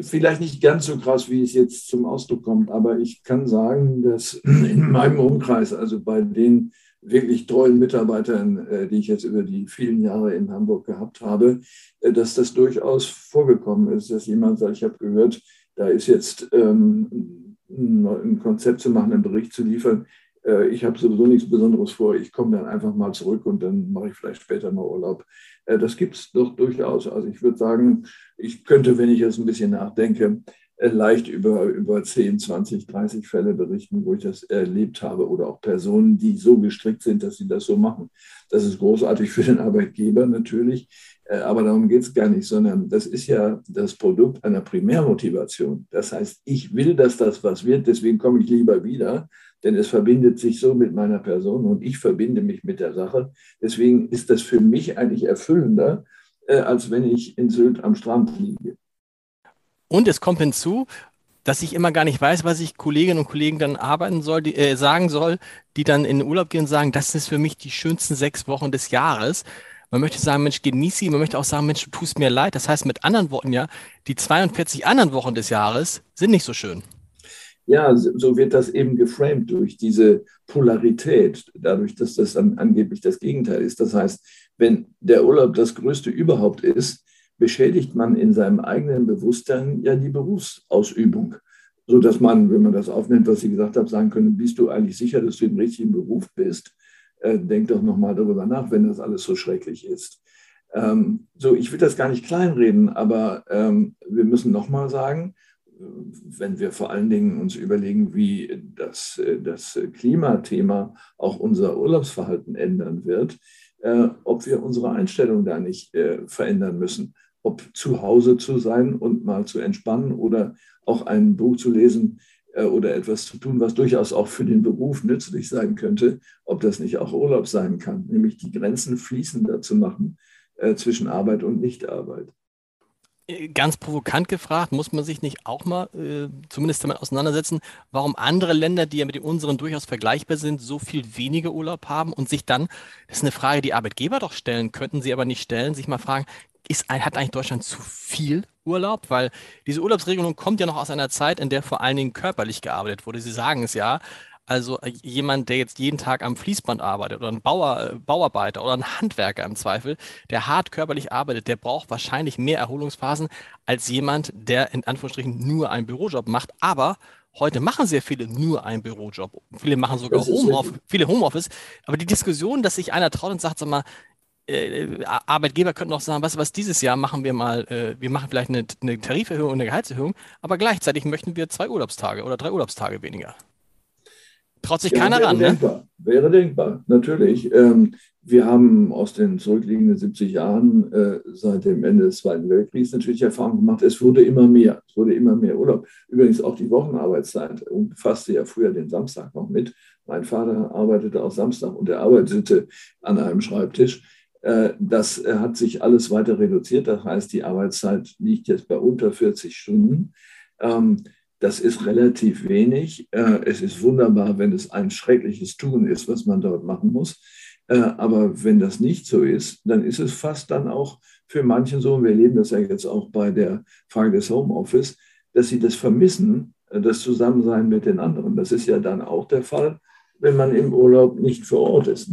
vielleicht 0.00 0.40
nicht 0.40 0.60
ganz 0.62 0.86
so 0.86 0.96
krass, 0.96 1.28
wie 1.28 1.42
es 1.42 1.52
jetzt 1.52 1.88
zum 1.88 2.06
Ausdruck 2.06 2.42
kommt, 2.42 2.70
aber 2.70 2.98
ich 2.98 3.22
kann 3.22 3.46
sagen, 3.46 4.02
dass 4.02 4.34
in 4.44 4.90
meinem 4.90 5.20
Umkreis, 5.20 5.72
also 5.72 6.00
bei 6.00 6.22
den 6.22 6.72
wirklich 7.02 7.46
treuen 7.46 7.78
Mitarbeitern, 7.78 8.66
äh, 8.66 8.88
die 8.88 8.98
ich 8.98 9.06
jetzt 9.06 9.24
über 9.24 9.42
die 9.42 9.66
vielen 9.66 10.02
Jahre 10.02 10.34
in 10.34 10.50
Hamburg 10.50 10.86
gehabt 10.86 11.20
habe, 11.20 11.60
äh, 12.00 12.12
dass 12.12 12.34
das 12.34 12.52
durchaus 12.52 13.06
vorgekommen 13.06 13.96
ist, 13.96 14.10
dass 14.10 14.26
jemand 14.26 14.58
sagt, 14.58 14.76
ich 14.76 14.84
habe 14.84 14.98
gehört, 14.98 15.40
da 15.76 15.88
ist 15.88 16.08
jetzt 16.08 16.48
ähm, 16.52 17.49
ein 17.70 18.40
Konzept 18.42 18.80
zu 18.80 18.90
machen, 18.90 19.12
einen 19.12 19.22
Bericht 19.22 19.52
zu 19.52 19.62
liefern. 19.62 20.06
Äh, 20.44 20.68
ich 20.68 20.84
habe 20.84 20.98
sowieso 20.98 21.26
nichts 21.26 21.48
Besonderes 21.48 21.92
vor. 21.92 22.14
Ich 22.14 22.32
komme 22.32 22.56
dann 22.56 22.66
einfach 22.66 22.94
mal 22.94 23.12
zurück 23.12 23.46
und 23.46 23.62
dann 23.62 23.92
mache 23.92 24.08
ich 24.08 24.14
vielleicht 24.14 24.42
später 24.42 24.72
mal 24.72 24.84
Urlaub. 24.84 25.24
Äh, 25.66 25.78
das 25.78 25.96
gibt 25.96 26.16
es 26.16 26.32
doch 26.32 26.54
durchaus. 26.56 27.06
Also 27.06 27.28
ich 27.28 27.42
würde 27.42 27.58
sagen, 27.58 28.06
ich 28.36 28.64
könnte, 28.64 28.98
wenn 28.98 29.10
ich 29.10 29.20
jetzt 29.20 29.38
ein 29.38 29.46
bisschen 29.46 29.70
nachdenke, 29.70 30.42
leicht 30.88 31.28
über, 31.28 31.64
über 31.64 32.02
10, 32.02 32.38
20, 32.38 32.86
30 32.86 33.28
Fälle 33.28 33.54
berichten, 33.54 34.04
wo 34.04 34.14
ich 34.14 34.22
das 34.22 34.42
erlebt 34.44 35.02
habe 35.02 35.28
oder 35.28 35.46
auch 35.46 35.60
Personen, 35.60 36.16
die 36.16 36.36
so 36.36 36.58
gestrickt 36.58 37.02
sind, 37.02 37.22
dass 37.22 37.36
sie 37.36 37.46
das 37.46 37.64
so 37.64 37.76
machen. 37.76 38.10
Das 38.48 38.64
ist 38.64 38.78
großartig 38.78 39.30
für 39.30 39.42
den 39.42 39.58
Arbeitgeber 39.58 40.26
natürlich, 40.26 40.88
äh, 41.24 41.36
aber 41.36 41.62
darum 41.62 41.88
geht 41.88 42.02
es 42.02 42.14
gar 42.14 42.28
nicht, 42.28 42.46
sondern 42.46 42.88
das 42.88 43.06
ist 43.06 43.26
ja 43.26 43.62
das 43.68 43.94
Produkt 43.94 44.42
einer 44.42 44.62
Primärmotivation. 44.62 45.86
Das 45.90 46.12
heißt, 46.12 46.40
ich 46.44 46.74
will, 46.74 46.94
dass 46.94 47.16
das 47.18 47.44
was 47.44 47.64
wird, 47.64 47.86
deswegen 47.86 48.18
komme 48.18 48.40
ich 48.40 48.48
lieber 48.48 48.82
wieder, 48.82 49.28
denn 49.62 49.74
es 49.74 49.88
verbindet 49.88 50.38
sich 50.38 50.58
so 50.60 50.74
mit 50.74 50.94
meiner 50.94 51.18
Person 51.18 51.66
und 51.66 51.82
ich 51.82 51.98
verbinde 51.98 52.40
mich 52.40 52.64
mit 52.64 52.80
der 52.80 52.94
Sache. 52.94 53.32
Deswegen 53.60 54.08
ist 54.08 54.30
das 54.30 54.40
für 54.40 54.60
mich 54.60 54.96
eigentlich 54.96 55.24
erfüllender, 55.24 56.04
äh, 56.46 56.56
als 56.56 56.90
wenn 56.90 57.04
ich 57.04 57.36
in 57.36 57.50
Sylt 57.50 57.84
am 57.84 57.94
Strand 57.94 58.38
liege. 58.40 58.76
Und 59.92 60.06
es 60.06 60.20
kommt 60.20 60.38
hinzu, 60.38 60.86
dass 61.42 61.62
ich 61.62 61.74
immer 61.74 61.90
gar 61.90 62.04
nicht 62.04 62.20
weiß, 62.20 62.44
was 62.44 62.60
ich 62.60 62.76
Kolleginnen 62.76 63.18
und 63.18 63.28
Kollegen 63.28 63.58
dann 63.58 63.74
arbeiten 63.74 64.22
soll, 64.22 64.40
die, 64.40 64.54
äh, 64.54 64.76
sagen 64.76 65.08
soll, 65.08 65.38
die 65.76 65.82
dann 65.82 66.04
in 66.04 66.20
den 66.20 66.28
Urlaub 66.28 66.48
gehen 66.48 66.60
und 66.60 66.66
sagen, 66.68 66.92
das 66.92 67.16
ist 67.16 67.28
für 67.28 67.38
mich 67.38 67.56
die 67.56 67.72
schönsten 67.72 68.14
sechs 68.14 68.46
Wochen 68.46 68.70
des 68.70 68.92
Jahres. 68.92 69.42
Man 69.90 70.00
möchte 70.00 70.20
sagen, 70.20 70.44
Mensch, 70.44 70.62
genieße 70.62 70.98
sie. 70.98 71.10
Man 71.10 71.18
möchte 71.18 71.36
auch 71.36 71.44
sagen, 71.44 71.66
Mensch, 71.66 71.84
du 71.84 71.90
tust 71.90 72.20
mir 72.20 72.30
leid. 72.30 72.54
Das 72.54 72.68
heißt 72.68 72.86
mit 72.86 73.02
anderen 73.02 73.32
Worten 73.32 73.52
ja, 73.52 73.66
die 74.06 74.14
42 74.14 74.86
anderen 74.86 75.12
Wochen 75.12 75.34
des 75.34 75.50
Jahres 75.50 76.02
sind 76.14 76.30
nicht 76.30 76.44
so 76.44 76.54
schön. 76.54 76.84
Ja, 77.66 77.96
so 77.96 78.36
wird 78.36 78.54
das 78.54 78.68
eben 78.68 78.94
geframed 78.94 79.50
durch 79.50 79.76
diese 79.76 80.24
Polarität, 80.46 81.50
dadurch, 81.54 81.96
dass 81.96 82.14
das 82.14 82.34
dann 82.34 82.58
angeblich 82.58 83.00
das 83.00 83.18
Gegenteil 83.18 83.62
ist. 83.62 83.80
Das 83.80 83.92
heißt, 83.92 84.24
wenn 84.56 84.94
der 85.00 85.24
Urlaub 85.24 85.54
das 85.54 85.74
Größte 85.74 86.10
überhaupt 86.10 86.60
ist, 86.62 87.04
beschädigt 87.40 87.96
man 87.96 88.14
in 88.14 88.32
seinem 88.32 88.60
eigenen 88.60 89.06
Bewusstsein 89.06 89.82
ja 89.82 89.96
die 89.96 90.10
Berufsausübung. 90.10 91.36
So 91.86 91.98
dass 91.98 92.20
man, 92.20 92.50
wenn 92.52 92.62
man 92.62 92.72
das 92.72 92.88
aufnimmt, 92.88 93.26
was 93.26 93.40
Sie 93.40 93.50
gesagt 93.50 93.76
haben, 93.76 93.88
sagen 93.88 94.10
können, 94.10 94.36
bist 94.36 94.58
du 94.58 94.68
eigentlich 94.68 94.96
sicher, 94.96 95.20
dass 95.20 95.38
du 95.38 95.46
im 95.46 95.56
richtigen 95.56 95.90
Beruf 95.90 96.28
bist? 96.36 96.72
Äh, 97.20 97.38
denk 97.38 97.68
doch 97.68 97.82
nochmal 97.82 98.14
darüber 98.14 98.46
nach, 98.46 98.70
wenn 98.70 98.86
das 98.86 99.00
alles 99.00 99.24
so 99.24 99.34
schrecklich 99.34 99.86
ist. 99.86 100.22
Ähm, 100.72 101.26
so, 101.36 101.56
ich 101.56 101.72
will 101.72 101.80
das 101.80 101.96
gar 101.96 102.10
nicht 102.10 102.26
kleinreden, 102.26 102.90
aber 102.90 103.42
ähm, 103.48 103.96
wir 104.08 104.24
müssen 104.24 104.52
nochmal 104.52 104.88
sagen, 104.88 105.34
wenn 105.78 106.60
wir 106.60 106.72
vor 106.72 106.90
allen 106.90 107.08
Dingen 107.08 107.40
uns 107.40 107.56
überlegen, 107.56 108.14
wie 108.14 108.62
das, 108.76 109.20
das 109.42 109.80
Klimathema 109.94 110.94
auch 111.16 111.40
unser 111.40 111.78
Urlaubsverhalten 111.78 112.54
ändern 112.54 113.06
wird, 113.06 113.38
äh, 113.78 114.08
ob 114.24 114.44
wir 114.44 114.62
unsere 114.62 114.90
Einstellung 114.90 115.44
da 115.44 115.58
nicht 115.58 115.94
äh, 115.94 116.20
verändern 116.26 116.78
müssen 116.78 117.14
ob 117.42 117.62
zu 117.74 118.02
Hause 118.02 118.36
zu 118.36 118.58
sein 118.58 118.94
und 118.94 119.24
mal 119.24 119.44
zu 119.46 119.60
entspannen 119.60 120.12
oder 120.12 120.54
auch 120.86 121.06
ein 121.06 121.36
Buch 121.36 121.56
zu 121.56 121.70
lesen 121.70 122.20
äh, 122.54 122.64
oder 122.64 122.94
etwas 122.94 123.24
zu 123.24 123.38
tun, 123.38 123.60
was 123.60 123.74
durchaus 123.74 124.12
auch 124.12 124.26
für 124.26 124.44
den 124.44 124.62
Beruf 124.62 125.04
nützlich 125.04 125.48
sein 125.48 125.74
könnte, 125.74 126.20
ob 126.44 126.60
das 126.60 126.80
nicht 126.80 126.98
auch 126.98 127.12
Urlaub 127.12 127.46
sein 127.46 127.78
kann, 127.78 128.06
nämlich 128.06 128.36
die 128.36 128.50
Grenzen 128.50 128.96
fließender 128.96 129.60
zu 129.60 129.76
machen 129.76 130.18
äh, 130.56 130.74
zwischen 130.74 131.08
Arbeit 131.08 131.42
und 131.42 131.60
Nichtarbeit. 131.60 132.28
Äh, 133.30 133.48
ganz 133.48 133.76
provokant 133.76 134.28
gefragt, 134.28 134.72
muss 134.72 134.92
man 134.92 135.04
sich 135.04 135.22
nicht 135.22 135.46
auch 135.46 135.64
mal 135.64 135.88
äh, 135.94 136.28
zumindest 136.48 136.82
damit 136.82 136.98
auseinandersetzen, 136.98 137.60
warum 137.90 138.16
andere 138.16 138.52
Länder, 138.52 138.86
die 138.86 138.98
ja 138.98 139.04
mit 139.04 139.14
den 139.14 139.22
unseren 139.22 139.56
durchaus 139.56 139.84
vergleichbar 139.84 140.36
sind, 140.36 140.60
so 140.60 140.78
viel 140.78 141.16
weniger 141.16 141.52
Urlaub 141.52 141.86
haben 141.86 142.12
und 142.12 142.28
sich 142.28 142.44
dann, 142.44 142.68
das 143.08 143.18
ist 143.18 143.24
eine 143.24 143.32
Frage, 143.32 143.62
die 143.62 143.74
Arbeitgeber 143.74 144.18
doch 144.18 144.32
stellen, 144.32 144.72
könnten 144.72 145.02
sie 145.02 145.12
aber 145.12 145.24
nicht 145.24 145.42
stellen, 145.42 145.74
sich 145.74 145.88
mal 145.88 145.98
fragen, 145.98 146.26
ist, 146.68 146.88
hat 146.88 147.16
eigentlich 147.16 147.30
Deutschland 147.30 147.64
zu 147.64 147.80
viel 147.80 148.44
Urlaub? 148.64 149.10
Weil 149.10 149.30
diese 149.66 149.80
Urlaubsregelung 149.82 150.36
kommt 150.36 150.60
ja 150.60 150.66
noch 150.66 150.76
aus 150.76 150.90
einer 150.90 151.08
Zeit, 151.08 151.40
in 151.40 151.48
der 151.50 151.62
vor 151.62 151.80
allen 151.80 151.96
Dingen 151.96 152.12
körperlich 152.12 152.60
gearbeitet 152.60 153.06
wurde. 153.06 153.20
Sie 153.20 153.32
sagen 153.32 153.62
es 153.62 153.74
ja. 153.74 154.00
Also 154.46 154.80
äh, 154.80 154.92
jemand, 155.02 155.48
der 155.48 155.58
jetzt 155.58 155.78
jeden 155.78 155.96
Tag 155.96 156.24
am 156.24 156.36
Fließband 156.36 156.80
arbeitet 156.80 157.18
oder 157.20 157.28
ein 157.28 157.40
Bauer, 157.40 157.90
äh, 157.92 157.94
Bauarbeiter 157.94 158.64
oder 158.64 158.72
ein 158.74 159.00
Handwerker 159.00 159.44
im 159.44 159.54
Zweifel, 159.54 159.96
der 160.28 160.48
hart 160.48 160.72
körperlich 160.72 161.12
arbeitet, 161.12 161.46
der 161.46 161.56
braucht 161.56 161.88
wahrscheinlich 161.88 162.36
mehr 162.36 162.58
Erholungsphasen 162.58 163.28
als 163.64 163.86
jemand, 163.88 164.32
der 164.34 164.74
in 164.74 164.84
Anführungsstrichen 164.84 165.46
nur 165.46 165.70
einen 165.70 165.86
Bürojob 165.86 166.26
macht. 166.28 166.50
Aber 166.60 166.96
Heute 167.38 167.60
machen 167.60 167.86
sehr 167.86 168.02
viele 168.02 168.26
nur 168.26 168.66
einen 168.66 168.82
Bürojob. 168.82 169.40
Viele 169.56 169.76
machen 169.76 169.98
sogar 169.98 170.20
Homeoffice, 170.26 170.80
viele 170.86 171.06
Homeoffice. 171.06 171.48
Aber 171.86 171.96
die 171.96 172.06
Diskussion, 172.06 172.62
dass 172.62 172.74
sich 172.74 172.92
einer 172.92 173.08
traut 173.10 173.30
und 173.30 173.40
sagt, 173.40 173.60
sag 173.60 173.68
mal, 173.68 173.84
äh, 174.50 175.04
Arbeitgeber 175.04 175.72
könnten 175.72 175.92
auch 175.92 176.00
sagen, 176.00 176.22
was, 176.22 176.36
was 176.36 176.52
dieses 176.52 176.82
Jahr 176.82 176.96
machen 176.96 177.24
wir 177.24 177.32
mal, 177.32 177.64
äh, 177.68 177.96
wir 178.00 178.10
machen 178.10 178.28
vielleicht 178.28 178.50
eine, 178.50 178.64
eine 178.82 179.00
Tariferhöhung 179.00 179.50
und 179.50 179.54
eine 179.54 179.66
Gehaltserhöhung, 179.66 180.14
aber 180.40 180.58
gleichzeitig 180.58 181.04
möchten 181.04 181.36
wir 181.36 181.48
zwei 181.48 181.68
Urlaubstage 181.68 182.24
oder 182.24 182.36
drei 182.36 182.50
Urlaubstage 182.50 183.02
weniger. 183.02 183.34
Traut 184.62 184.80
sich 184.82 184.92
ja, 184.92 184.98
keiner 184.98 185.22
ran, 185.22 185.38
ne? 185.38 185.44
denkbar, 185.44 185.76
ne? 185.76 185.88
Wäre 185.98 186.30
denkbar, 186.30 186.84
natürlich. 186.86 187.50
Ähm, 187.52 187.94
wir 188.22 188.44
haben 188.44 188.92
aus 188.92 189.14
den 189.14 189.38
zurückliegenden 189.38 189.96
70 189.96 190.32
Jahren 190.32 190.92
äh, 190.92 191.20
seit 191.32 191.64
dem 191.64 191.82
Ende 191.84 192.04
des 192.04 192.18
Zweiten 192.18 192.48
Weltkriegs 192.50 192.92
natürlich 192.92 193.22
Erfahrung 193.22 193.56
gemacht, 193.56 193.82
es 193.82 194.02
wurde 194.02 194.22
immer 194.22 194.46
mehr. 194.46 194.82
Es 194.86 194.96
wurde 194.96 195.14
immer 195.14 195.34
mehr 195.34 195.56
Urlaub. 195.56 195.86
Übrigens 196.08 196.42
auch 196.42 196.54
die 196.54 196.68
Wochenarbeitszeit 196.70 197.62
umfasste 197.68 198.34
ja 198.34 198.44
früher 198.44 198.72
den 198.72 198.90
Samstag 198.90 199.34
noch 199.34 199.48
mit. 199.48 199.74
Mein 200.06 200.24
Vater 200.24 200.70
arbeitete 200.74 201.22
auch 201.22 201.30
Samstag 201.30 201.74
und 201.74 201.88
er 201.88 202.00
arbeitete 202.00 202.68
an 203.00 203.18
einem 203.18 203.40
Schreibtisch. 203.40 204.02
Äh, 204.42 204.70
das 204.78 205.22
hat 205.26 205.56
sich 205.56 205.82
alles 205.82 206.10
weiter 206.10 206.38
reduziert. 206.38 206.86
Das 206.86 207.04
heißt, 207.04 207.32
die 207.32 207.44
Arbeitszeit 207.44 208.14
liegt 208.18 208.48
jetzt 208.48 208.68
bei 208.68 208.76
unter 208.76 209.12
40 209.12 209.56
Stunden. 209.56 210.12
Ähm, 210.60 211.02
das 211.40 211.58
ist 211.58 211.86
relativ 211.86 212.46
wenig. 212.48 213.08
Äh, 213.12 213.40
es 213.46 213.62
ist 213.62 213.82
wunderbar, 213.82 214.38
wenn 214.38 214.52
es 214.52 214.70
ein 214.70 214.90
schreckliches 214.90 215.56
Tun 215.56 215.86
ist, 215.86 216.06
was 216.06 216.26
man 216.26 216.40
dort 216.40 216.64
machen 216.64 216.92
muss. 216.92 217.20
Äh, 217.66 217.78
aber 217.78 218.44
wenn 218.44 218.58
das 218.58 218.78
nicht 218.78 219.06
so 219.06 219.22
ist, 219.22 219.60
dann 219.64 219.82
ist 219.82 220.00
es 220.00 220.12
fast 220.12 220.50
dann 220.50 220.68
auch 220.68 221.00
für 221.26 221.42
manche 221.42 221.80
so, 221.80 221.94
und 221.94 222.04
wir 222.04 222.10
erleben 222.10 222.36
das 222.36 222.50
ja 222.50 222.58
jetzt 222.58 222.84
auch 222.84 223.10
bei 223.10 223.30
der 223.30 223.64
Frage 223.88 224.16
des 224.16 224.28
Homeoffice, 224.30 224.98
dass 225.32 225.48
sie 225.48 225.58
das 225.58 225.76
vermissen, 225.76 226.54
das 226.70 227.00
Zusammensein 227.00 227.68
mit 227.68 227.86
den 227.86 228.00
anderen. 228.00 228.36
Das 228.36 228.52
ist 228.52 228.66
ja 228.66 228.78
dann 228.78 229.00
auch 229.00 229.26
der 229.26 229.42
Fall, 229.42 229.78
wenn 230.18 230.36
man 230.36 230.54
im 230.54 230.74
Urlaub 230.74 231.18
nicht 231.18 231.46
vor 231.46 231.70
Ort 231.70 231.88
ist. 231.88 232.12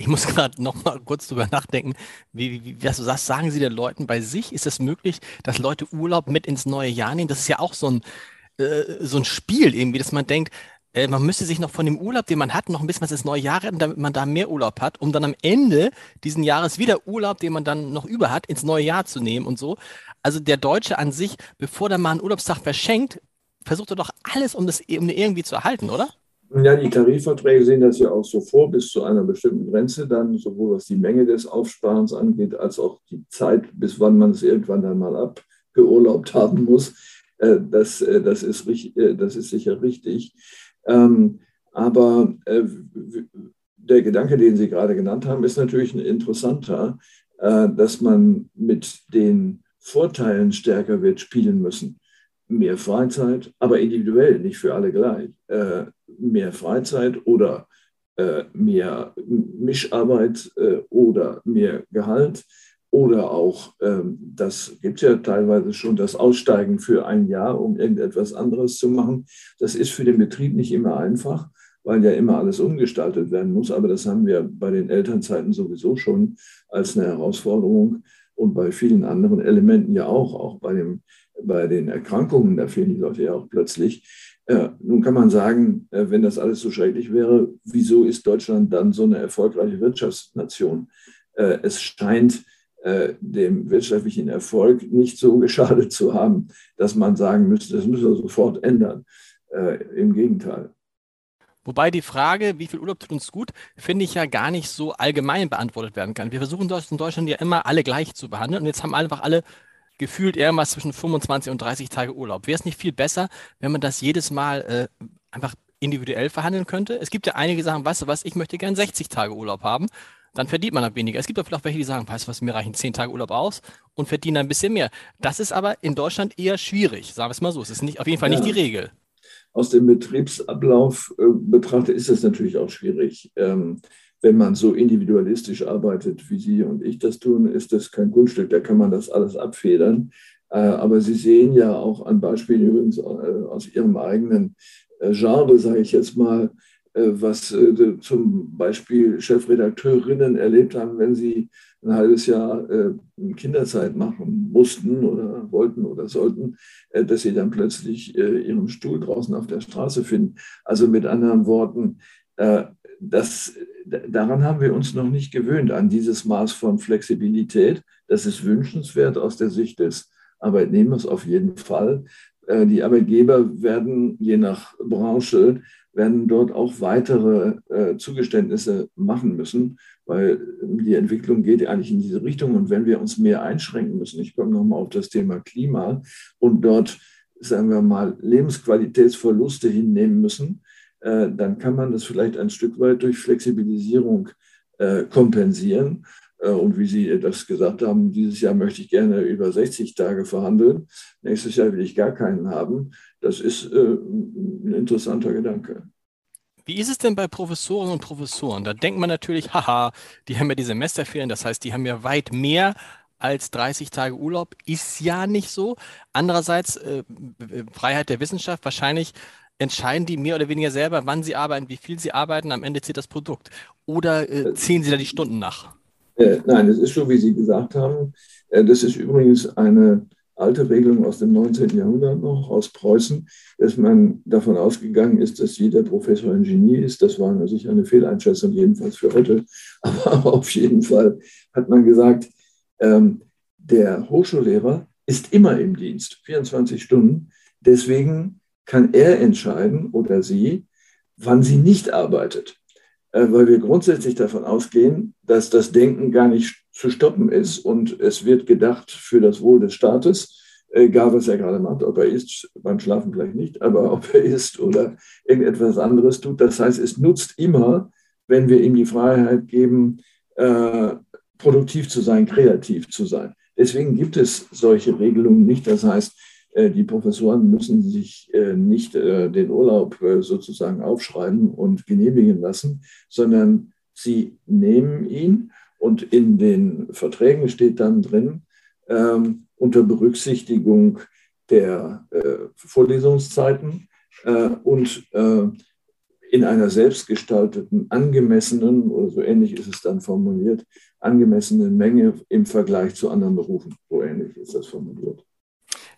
Ich 0.00 0.06
muss 0.06 0.26
gerade 0.26 0.62
noch 0.62 0.82
mal 0.84 0.98
kurz 1.00 1.28
drüber 1.28 1.46
nachdenken, 1.50 1.92
wie, 2.32 2.64
wie, 2.64 2.82
was 2.82 2.96
du 2.96 3.02
sagst, 3.02 3.26
sagen 3.26 3.50
Sie 3.50 3.60
den 3.60 3.72
Leuten 3.72 4.06
bei 4.06 4.20
sich, 4.22 4.52
ist 4.52 4.66
es 4.66 4.78
möglich, 4.78 5.18
dass 5.42 5.58
Leute 5.58 5.86
Urlaub 5.92 6.26
mit 6.28 6.46
ins 6.46 6.64
neue 6.64 6.88
Jahr 6.88 7.14
nehmen? 7.14 7.28
Das 7.28 7.40
ist 7.40 7.48
ja 7.48 7.58
auch 7.58 7.74
so 7.74 7.90
ein, 7.90 8.00
äh, 8.58 8.84
so 9.00 9.18
ein 9.18 9.26
Spiel 9.26 9.74
irgendwie, 9.74 9.98
dass 9.98 10.12
man 10.12 10.26
denkt, 10.26 10.54
äh, 10.94 11.06
man 11.06 11.22
müsste 11.22 11.44
sich 11.44 11.58
noch 11.58 11.70
von 11.70 11.84
dem 11.84 11.98
Urlaub, 11.98 12.26
den 12.26 12.38
man 12.38 12.54
hat, 12.54 12.70
noch 12.70 12.80
ein 12.80 12.86
bisschen 12.86 13.02
was 13.02 13.12
ins 13.12 13.26
neue 13.26 13.42
Jahr 13.42 13.62
retten, 13.62 13.78
damit 13.78 13.98
man 13.98 14.14
da 14.14 14.24
mehr 14.24 14.50
Urlaub 14.50 14.80
hat, 14.80 15.00
um 15.02 15.12
dann 15.12 15.24
am 15.24 15.34
Ende 15.42 15.90
diesen 16.24 16.44
Jahres 16.44 16.78
wieder 16.78 17.06
Urlaub, 17.06 17.38
den 17.38 17.52
man 17.52 17.64
dann 17.64 17.92
noch 17.92 18.06
über 18.06 18.30
hat, 18.30 18.46
ins 18.46 18.62
neue 18.62 18.84
Jahr 18.84 19.04
zu 19.04 19.20
nehmen 19.20 19.46
und 19.46 19.58
so. 19.58 19.76
Also 20.22 20.40
der 20.40 20.56
Deutsche 20.56 20.98
an 20.98 21.12
sich, 21.12 21.36
bevor 21.58 21.90
der 21.90 21.98
mal 21.98 22.12
einen 22.12 22.22
Urlaubstag 22.22 22.58
verschenkt, 22.62 23.20
versucht 23.66 23.90
er 23.90 23.96
doch 23.96 24.10
alles, 24.22 24.54
um 24.54 24.66
das 24.66 24.80
um 24.80 25.10
irgendwie 25.10 25.42
zu 25.42 25.56
erhalten, 25.56 25.90
oder? 25.90 26.08
Ja, 26.52 26.74
die 26.74 26.90
Tarifverträge 26.90 27.64
sehen 27.64 27.80
das 27.80 28.00
ja 28.00 28.10
auch 28.10 28.24
so 28.24 28.40
vor, 28.40 28.72
bis 28.72 28.88
zu 28.88 29.04
einer 29.04 29.22
bestimmten 29.22 29.70
Grenze 29.70 30.08
dann, 30.08 30.36
sowohl 30.36 30.74
was 30.74 30.86
die 30.86 30.96
Menge 30.96 31.24
des 31.24 31.46
Aufsparens 31.46 32.12
angeht, 32.12 32.56
als 32.56 32.80
auch 32.80 33.00
die 33.08 33.24
Zeit, 33.28 33.68
bis 33.72 34.00
wann 34.00 34.18
man 34.18 34.32
es 34.32 34.42
irgendwann 34.42 34.82
dann 34.82 34.98
mal 34.98 35.14
abgeurlaubt 35.14 36.34
haben 36.34 36.64
muss. 36.64 36.92
Äh, 37.38 37.58
das, 37.70 38.02
äh, 38.02 38.20
das, 38.20 38.42
ist, 38.42 38.66
äh, 38.96 39.14
das 39.14 39.36
ist 39.36 39.50
sicher 39.50 39.80
richtig. 39.80 40.34
Ähm, 40.86 41.38
aber 41.72 42.34
der 43.76 44.02
Gedanke, 44.02 44.36
den 44.36 44.56
Sie 44.56 44.68
gerade 44.68 44.96
genannt 44.96 45.26
haben, 45.26 45.44
ist 45.44 45.56
natürlich 45.56 45.94
ein 45.94 46.00
interessanter, 46.00 46.98
dass 47.38 48.00
man 48.00 48.50
mit 48.54 49.02
den 49.14 49.62
Vorteilen 49.78 50.50
stärker 50.50 51.00
wird 51.00 51.20
spielen 51.20 51.62
müssen. 51.62 52.00
Mehr 52.48 52.76
Freizeit, 52.76 53.52
aber 53.60 53.78
individuell, 53.78 54.40
nicht 54.40 54.58
für 54.58 54.74
alle 54.74 54.90
gleich 54.90 55.30
mehr 56.20 56.52
Freizeit 56.52 57.26
oder 57.26 57.66
äh, 58.16 58.44
mehr 58.52 59.14
Mischarbeit 59.26 60.50
äh, 60.56 60.78
oder 60.90 61.40
mehr 61.44 61.84
Gehalt 61.90 62.44
oder 62.90 63.30
auch, 63.30 63.74
ähm, 63.80 64.18
das 64.34 64.76
gibt 64.82 65.00
ja 65.00 65.16
teilweise 65.16 65.72
schon, 65.72 65.94
das 65.94 66.16
Aussteigen 66.16 66.80
für 66.80 67.06
ein 67.06 67.28
Jahr, 67.28 67.60
um 67.60 67.78
irgendetwas 67.78 68.34
anderes 68.34 68.78
zu 68.78 68.88
machen. 68.88 69.26
Das 69.60 69.76
ist 69.76 69.90
für 69.90 70.04
den 70.04 70.18
Betrieb 70.18 70.54
nicht 70.54 70.72
immer 70.72 70.96
einfach, 70.96 71.48
weil 71.84 72.04
ja 72.04 72.10
immer 72.10 72.38
alles 72.38 72.58
umgestaltet 72.58 73.30
werden 73.30 73.52
muss. 73.52 73.70
Aber 73.70 73.86
das 73.86 74.06
haben 74.06 74.26
wir 74.26 74.42
bei 74.42 74.72
den 74.72 74.90
Elternzeiten 74.90 75.52
sowieso 75.52 75.94
schon 75.94 76.36
als 76.68 76.98
eine 76.98 77.06
Herausforderung 77.06 78.02
und 78.34 78.54
bei 78.54 78.72
vielen 78.72 79.04
anderen 79.04 79.40
Elementen 79.40 79.94
ja 79.94 80.06
auch, 80.06 80.34
auch 80.34 80.58
bei, 80.58 80.74
dem, 80.74 81.02
bei 81.44 81.68
den 81.68 81.88
Erkrankungen, 81.88 82.56
da 82.56 82.66
fehlen 82.66 82.94
die 82.94 83.00
Leute 83.00 83.22
ja 83.22 83.34
auch 83.34 83.48
plötzlich. 83.48 84.38
Ja, 84.50 84.74
nun 84.80 85.00
kann 85.00 85.14
man 85.14 85.30
sagen, 85.30 85.86
äh, 85.92 86.06
wenn 86.08 86.22
das 86.22 86.36
alles 86.36 86.58
so 86.58 86.72
schrecklich 86.72 87.12
wäre, 87.12 87.54
wieso 87.62 88.02
ist 88.02 88.26
Deutschland 88.26 88.72
dann 88.72 88.92
so 88.92 89.04
eine 89.04 89.18
erfolgreiche 89.18 89.78
Wirtschaftsnation? 89.78 90.90
Äh, 91.34 91.60
es 91.62 91.80
scheint 91.80 92.42
äh, 92.82 93.14
dem 93.20 93.70
wirtschaftlichen 93.70 94.28
Erfolg 94.28 94.90
nicht 94.90 95.18
so 95.18 95.38
geschadet 95.38 95.92
zu 95.92 96.14
haben, 96.14 96.48
dass 96.76 96.96
man 96.96 97.14
sagen 97.14 97.46
müsste, 97.46 97.76
das 97.76 97.86
müssen 97.86 98.08
wir 98.08 98.16
sofort 98.16 98.64
ändern. 98.64 99.04
Im 99.96 100.14
Gegenteil. 100.14 100.70
Wobei 101.64 101.90
die 101.90 102.02
Frage, 102.02 102.60
wie 102.60 102.68
viel 102.68 102.78
Urlaub 102.78 103.00
tut 103.00 103.10
uns 103.10 103.32
gut, 103.32 103.50
finde 103.76 104.04
ich 104.04 104.14
ja 104.14 104.26
gar 104.26 104.52
nicht 104.52 104.68
so 104.68 104.92
allgemein 104.92 105.50
beantwortet 105.50 105.96
werden 105.96 106.14
kann. 106.14 106.30
Wir 106.30 106.38
versuchen 106.38 106.70
in 106.70 106.96
Deutschland 106.96 107.28
ja 107.28 107.36
immer 107.38 107.66
alle 107.66 107.82
gleich 107.82 108.14
zu 108.14 108.30
behandeln 108.30 108.62
und 108.62 108.66
jetzt 108.66 108.84
haben 108.84 108.94
einfach 108.94 109.22
alle 109.22 109.42
gefühlt 110.00 110.36
irgendwas 110.36 110.70
zwischen 110.70 110.92
25 110.92 111.52
und 111.52 111.60
30 111.60 111.90
Tage 111.90 112.14
Urlaub. 112.14 112.46
Wäre 112.46 112.56
es 112.56 112.64
nicht 112.64 112.80
viel 112.80 112.90
besser, 112.90 113.28
wenn 113.60 113.70
man 113.70 113.82
das 113.82 114.00
jedes 114.00 114.30
Mal 114.30 114.88
äh, 115.02 115.06
einfach 115.30 115.54
individuell 115.78 116.30
verhandeln 116.30 116.66
könnte? 116.66 116.98
Es 116.98 117.10
gibt 117.10 117.26
ja 117.26 117.34
einige 117.34 117.62
Sachen, 117.62 117.84
weißt 117.84 118.02
du 118.02 118.06
was, 118.06 118.24
ich 118.24 118.34
möchte 118.34 118.58
gern 118.58 118.74
60 118.74 119.08
Tage 119.10 119.34
Urlaub 119.34 119.62
haben. 119.62 119.86
Dann 120.32 120.48
verdient 120.48 120.72
man 120.72 120.82
dann 120.82 120.94
weniger. 120.94 121.18
Es 121.18 121.26
gibt 121.26 121.38
auch 121.38 121.44
vielleicht 121.44 121.64
welche, 121.64 121.78
die 121.78 121.84
sagen, 121.84 122.08
weißt 122.08 122.24
du 122.24 122.28
was, 122.28 122.40
mir 122.40 122.54
reichen 122.54 122.72
10 122.72 122.94
Tage 122.94 123.12
Urlaub 123.12 123.30
aus 123.30 123.60
und 123.94 124.08
verdienen 124.08 124.38
ein 124.38 124.48
bisschen 124.48 124.72
mehr. 124.72 124.90
Das 125.18 125.38
ist 125.38 125.52
aber 125.52 125.82
in 125.82 125.94
Deutschland 125.94 126.38
eher 126.38 126.56
schwierig, 126.56 127.12
sagen 127.12 127.28
wir 127.28 127.32
es 127.32 127.40
mal 127.40 127.52
so. 127.52 127.60
Es 127.60 127.70
ist 127.70 127.82
nicht, 127.82 128.00
auf 128.00 128.06
jeden 128.06 128.18
Fall 128.18 128.32
ja. 128.32 128.38
nicht 128.38 128.46
die 128.46 128.58
Regel. 128.58 128.90
Aus 129.52 129.70
dem 129.70 129.86
Betriebsablauf 129.86 131.14
äh, 131.18 131.24
betrachtet 131.32 131.96
ist 131.96 132.08
es 132.08 132.22
natürlich 132.22 132.56
auch 132.56 132.70
schwierig. 132.70 133.32
Ähm, 133.36 133.80
wenn 134.22 134.36
man 134.36 134.54
so 134.54 134.74
individualistisch 134.74 135.66
arbeitet, 135.66 136.30
wie 136.30 136.38
Sie 136.38 136.62
und 136.62 136.84
ich 136.84 136.98
das 136.98 137.18
tun, 137.18 137.46
ist 137.46 137.72
das 137.72 137.90
kein 137.90 138.10
Kunststück, 138.10 138.50
da 138.50 138.60
kann 138.60 138.76
man 138.76 138.90
das 138.90 139.08
alles 139.08 139.36
abfedern. 139.36 140.10
Äh, 140.50 140.58
aber 140.58 141.00
Sie 141.00 141.14
sehen 141.14 141.52
ja 141.54 141.74
auch 141.74 142.04
an 142.04 142.20
Beispielen 142.20 142.68
übrigens 142.68 142.98
äh, 142.98 143.02
aus 143.02 143.68
Ihrem 143.68 143.96
eigenen 143.96 144.56
äh, 145.00 145.12
Genre, 145.12 145.58
sage 145.58 145.80
ich 145.80 145.92
jetzt 145.92 146.16
mal, 146.16 146.50
was 146.94 147.54
zum 148.00 148.56
Beispiel 148.56 149.20
Chefredakteurinnen 149.20 150.36
erlebt 150.36 150.74
haben, 150.74 150.98
wenn 150.98 151.14
sie 151.14 151.48
ein 151.82 151.94
halbes 151.94 152.26
Jahr 152.26 152.66
Kinderzeit 153.36 153.96
machen 153.96 154.50
mussten 154.52 155.04
oder 155.04 155.50
wollten 155.52 155.84
oder 155.84 156.08
sollten, 156.08 156.56
dass 156.92 157.22
sie 157.22 157.32
dann 157.32 157.50
plötzlich 157.50 158.16
ihren 158.16 158.68
Stuhl 158.68 158.98
draußen 158.98 159.34
auf 159.34 159.46
der 159.46 159.60
Straße 159.60 160.02
finden. 160.02 160.34
Also 160.64 160.88
mit 160.88 161.06
anderen 161.06 161.46
Worten, 161.46 161.98
das, 163.00 163.54
daran 163.86 164.42
haben 164.42 164.60
wir 164.60 164.74
uns 164.74 164.94
noch 164.94 165.08
nicht 165.08 165.32
gewöhnt, 165.32 165.70
an 165.70 165.88
dieses 165.88 166.24
Maß 166.24 166.52
von 166.52 166.78
Flexibilität. 166.78 167.82
Das 168.08 168.26
ist 168.26 168.44
wünschenswert 168.44 169.16
aus 169.16 169.36
der 169.36 169.50
Sicht 169.50 169.78
des 169.78 170.10
Arbeitnehmers 170.38 171.06
auf 171.06 171.26
jeden 171.26 171.56
Fall. 171.56 172.04
Äh, 172.46 172.66
die 172.66 172.82
Arbeitgeber 172.82 173.62
werden 173.62 174.16
je 174.18 174.36
nach 174.36 174.76
Branche 174.78 175.62
werden 175.92 176.28
dort 176.28 176.52
auch 176.52 176.80
weitere 176.80 177.54
äh, 177.68 177.96
Zugeständnisse 177.96 178.88
machen 178.94 179.36
müssen, 179.36 179.78
weil 180.06 180.40
die 180.62 180.94
Entwicklung 180.94 181.42
geht 181.42 181.66
eigentlich 181.66 181.90
in 181.90 182.00
diese 182.00 182.22
Richtung. 182.22 182.54
Und 182.54 182.70
wenn 182.70 182.86
wir 182.86 183.00
uns 183.00 183.18
mehr 183.18 183.42
einschränken 183.42 183.98
müssen, 183.98 184.20
ich 184.20 184.34
komme 184.34 184.52
nochmal 184.52 184.80
auf 184.80 184.90
das 184.90 185.08
Thema 185.08 185.40
Klima 185.40 186.02
und 186.38 186.62
dort, 186.62 186.98
sagen 187.40 187.70
wir 187.70 187.82
mal, 187.82 188.16
Lebensqualitätsverluste 188.20 189.68
hinnehmen 189.68 190.20
müssen, 190.20 190.62
äh, 191.00 191.28
dann 191.30 191.58
kann 191.58 191.76
man 191.76 191.92
das 191.92 192.04
vielleicht 192.04 192.36
ein 192.36 192.50
Stück 192.50 192.78
weit 192.78 193.02
durch 193.02 193.18
Flexibilisierung 193.18 194.30
äh, 194.78 195.04
kompensieren. 195.04 196.04
Äh, 196.38 196.50
und 196.50 196.78
wie 196.78 196.86
Sie 196.86 197.18
das 197.18 197.46
gesagt 197.46 197.82
haben, 197.82 198.12
dieses 198.12 198.40
Jahr 198.40 198.54
möchte 198.54 198.82
ich 198.82 198.90
gerne 198.90 199.22
über 199.22 199.50
60 199.50 199.94
Tage 199.94 200.24
verhandeln. 200.24 200.86
Nächstes 201.22 201.56
Jahr 201.56 201.72
will 201.72 201.80
ich 201.80 201.94
gar 201.94 202.12
keinen 202.12 202.48
haben. 202.48 202.92
Das 203.20 203.40
ist 203.40 203.72
ein 203.72 204.72
interessanter 204.74 205.32
Gedanke. 205.32 205.82
Wie 206.64 206.78
ist 206.78 206.88
es 206.88 206.98
denn 206.98 207.16
bei 207.16 207.26
Professorinnen 207.26 207.92
und 207.94 208.00
Professoren? 208.00 208.64
Da 208.64 208.74
denkt 208.74 208.98
man 208.98 209.08
natürlich, 209.08 209.52
haha, 209.52 209.92
die 210.28 210.38
haben 210.38 210.48
ja 210.48 210.54
die 210.54 210.62
Semesterferien, 210.62 211.28
das 211.28 211.44
heißt, 211.44 211.64
die 211.64 211.72
haben 211.72 211.84
ja 211.86 212.02
weit 212.02 212.32
mehr 212.32 212.74
als 213.18 213.50
30 213.50 213.90
Tage 213.90 214.14
Urlaub. 214.14 214.54
Ist 214.66 215.00
ja 215.00 215.26
nicht 215.26 215.50
so. 215.50 215.76
Andererseits, 216.12 216.76
äh, 216.76 217.04
Freiheit 217.72 218.08
der 218.08 218.20
Wissenschaft, 218.20 218.64
wahrscheinlich 218.64 219.12
entscheiden 219.58 220.06
die 220.06 220.16
mehr 220.16 220.36
oder 220.36 220.48
weniger 220.48 220.70
selber, 220.70 221.02
wann 221.04 221.22
sie 221.22 221.36
arbeiten, 221.36 221.68
wie 221.68 221.76
viel 221.76 221.98
sie 221.98 222.12
arbeiten, 222.12 222.50
am 222.50 222.62
Ende 222.62 222.80
zählt 222.80 222.96
das 222.96 223.08
Produkt. 223.08 223.50
Oder 223.84 224.28
äh, 224.28 224.40
äh 224.40 224.54
ziehen 224.54 224.82
sie 224.82 224.90
da 224.90 224.96
die 224.96 225.06
Stunden 225.06 225.38
nach? 225.38 225.74
Äh, 226.16 226.38
nein, 226.46 226.66
das 226.66 226.78
ist 226.78 226.94
so, 226.94 227.08
wie 227.08 227.18
Sie 227.18 227.34
gesagt 227.34 227.74
haben. 227.74 228.12
Äh, 228.48 228.64
das 228.64 228.82
ist 228.82 228.96
übrigens 228.96 229.56
eine 229.56 230.06
alte 230.40 230.68
Regelung 230.68 231.04
aus 231.04 231.18
dem 231.18 231.32
19. 231.32 231.76
Jahrhundert 231.76 232.20
noch, 232.20 232.50
aus 232.50 232.70
Preußen, 232.70 233.28
dass 233.58 233.76
man 233.76 234.22
davon 234.24 234.56
ausgegangen 234.56 235.20
ist, 235.20 235.40
dass 235.40 235.58
jeder 235.58 235.82
Professor 235.82 236.32
ein 236.32 236.42
Genie 236.42 236.76
ist. 236.76 237.02
Das 237.02 237.18
war 237.18 237.32
natürlich 237.32 237.68
eine 237.68 237.84
Fehleinschätzung, 237.84 238.52
jedenfalls 238.52 238.96
für 238.96 239.12
heute. 239.12 239.44
Aber 239.82 240.34
auf 240.34 240.50
jeden 240.50 240.82
Fall 240.82 241.18
hat 241.52 241.68
man 241.68 241.84
gesagt, 241.84 242.28
ähm, 242.78 243.22
der 243.58 244.08
Hochschullehrer 244.08 244.88
ist 245.06 245.32
immer 245.32 245.58
im 245.58 245.76
Dienst, 245.76 246.20
24 246.24 246.82
Stunden. 246.82 247.30
Deswegen 247.60 248.40
kann 248.64 248.94
er 248.94 249.20
entscheiden 249.20 249.90
oder 249.90 250.22
sie, 250.22 250.66
wann 251.16 251.42
sie 251.42 251.56
nicht 251.56 251.92
arbeitet. 251.92 252.59
Äh, 253.12 253.26
weil 253.30 253.48
wir 253.48 253.58
grundsätzlich 253.58 254.14
davon 254.14 254.44
ausgehen, 254.44 255.14
dass 255.22 255.50
das 255.50 255.72
Denken 255.72 256.12
gar 256.12 256.28
nicht 256.28 256.64
zu 256.72 256.90
stoppen 256.90 257.30
ist 257.30 257.58
und 257.58 258.00
es 258.00 258.24
wird 258.24 258.46
gedacht 258.46 258.90
für 258.90 259.20
das 259.20 259.40
Wohl 259.40 259.60
des 259.60 259.74
Staates, 259.74 260.38
egal 260.70 261.12
was 261.12 261.26
er 261.26 261.36
gerade 261.36 261.58
macht, 261.58 261.82
ob 261.82 261.98
er 261.98 262.04
isst, 262.04 262.48
beim 262.54 262.78
Schlafen 262.78 263.12
vielleicht 263.12 263.34
nicht, 263.34 263.60
aber 263.60 263.92
ob 263.92 264.14
er 264.14 264.22
isst 264.22 264.60
oder 264.60 264.96
irgendetwas 265.24 265.78
anderes 265.78 266.20
tut. 266.20 266.40
Das 266.40 266.60
heißt, 266.60 266.78
es 266.78 266.98
nutzt 266.98 267.34
immer, 267.38 267.90
wenn 268.28 268.48
wir 268.48 268.60
ihm 268.60 268.74
die 268.74 268.86
Freiheit 268.86 269.48
geben, 269.48 269.98
äh, 270.36 270.94
produktiv 271.36 271.88
zu 271.88 272.00
sein, 272.00 272.26
kreativ 272.26 272.88
zu 272.88 273.06
sein. 273.06 273.34
Deswegen 273.56 273.96
gibt 273.96 274.16
es 274.16 274.46
solche 274.52 274.98
Regelungen 274.98 275.44
nicht. 275.44 275.66
Das 275.66 275.82
heißt, 275.82 276.12
äh, 276.12 276.14
die 276.56 276.84
Professoren 276.84 277.48
müssen 277.50 277.82
sich 277.82 278.28
äh, 278.34 278.54
nicht 278.54 278.94
äh, 278.94 279.30
den 279.30 279.50
Urlaub 279.50 279.96
sozusagen 280.20 280.82
aufschreiben 280.82 281.50
und 281.50 281.86
genehmigen 281.86 282.40
lassen, 282.40 282.82
sondern 283.08 283.72
sie 283.94 284.38
nehmen 284.46 285.08
ihn 285.08 285.52
und 285.78 286.02
in 286.02 286.38
den 286.38 286.88
Verträgen 286.92 287.48
steht 287.48 287.78
dann 287.78 288.02
drin, 288.02 288.42
ähm, 288.88 289.46
unter 289.56 289.82
Berücksichtigung 289.82 291.00
der 291.50 292.06
Vorlesungszeiten 292.54 293.88
und 294.62 295.04
in 296.30 296.44
einer 296.44 296.70
selbstgestalteten, 296.70 297.86
angemessenen, 297.90 298.88
oder 298.90 299.10
so 299.10 299.20
ähnlich 299.20 299.54
ist 299.54 299.66
es 299.66 299.82
dann 299.82 300.00
formuliert, 300.00 300.64
angemessenen 301.00 301.76
Menge 301.76 302.14
im 302.28 302.46
Vergleich 302.46 302.94
zu 302.94 303.10
anderen 303.10 303.34
Berufen. 303.34 303.74
So 303.88 304.02
ähnlich 304.02 304.36
ist 304.36 304.54
das 304.54 304.68
formuliert. 304.68 305.26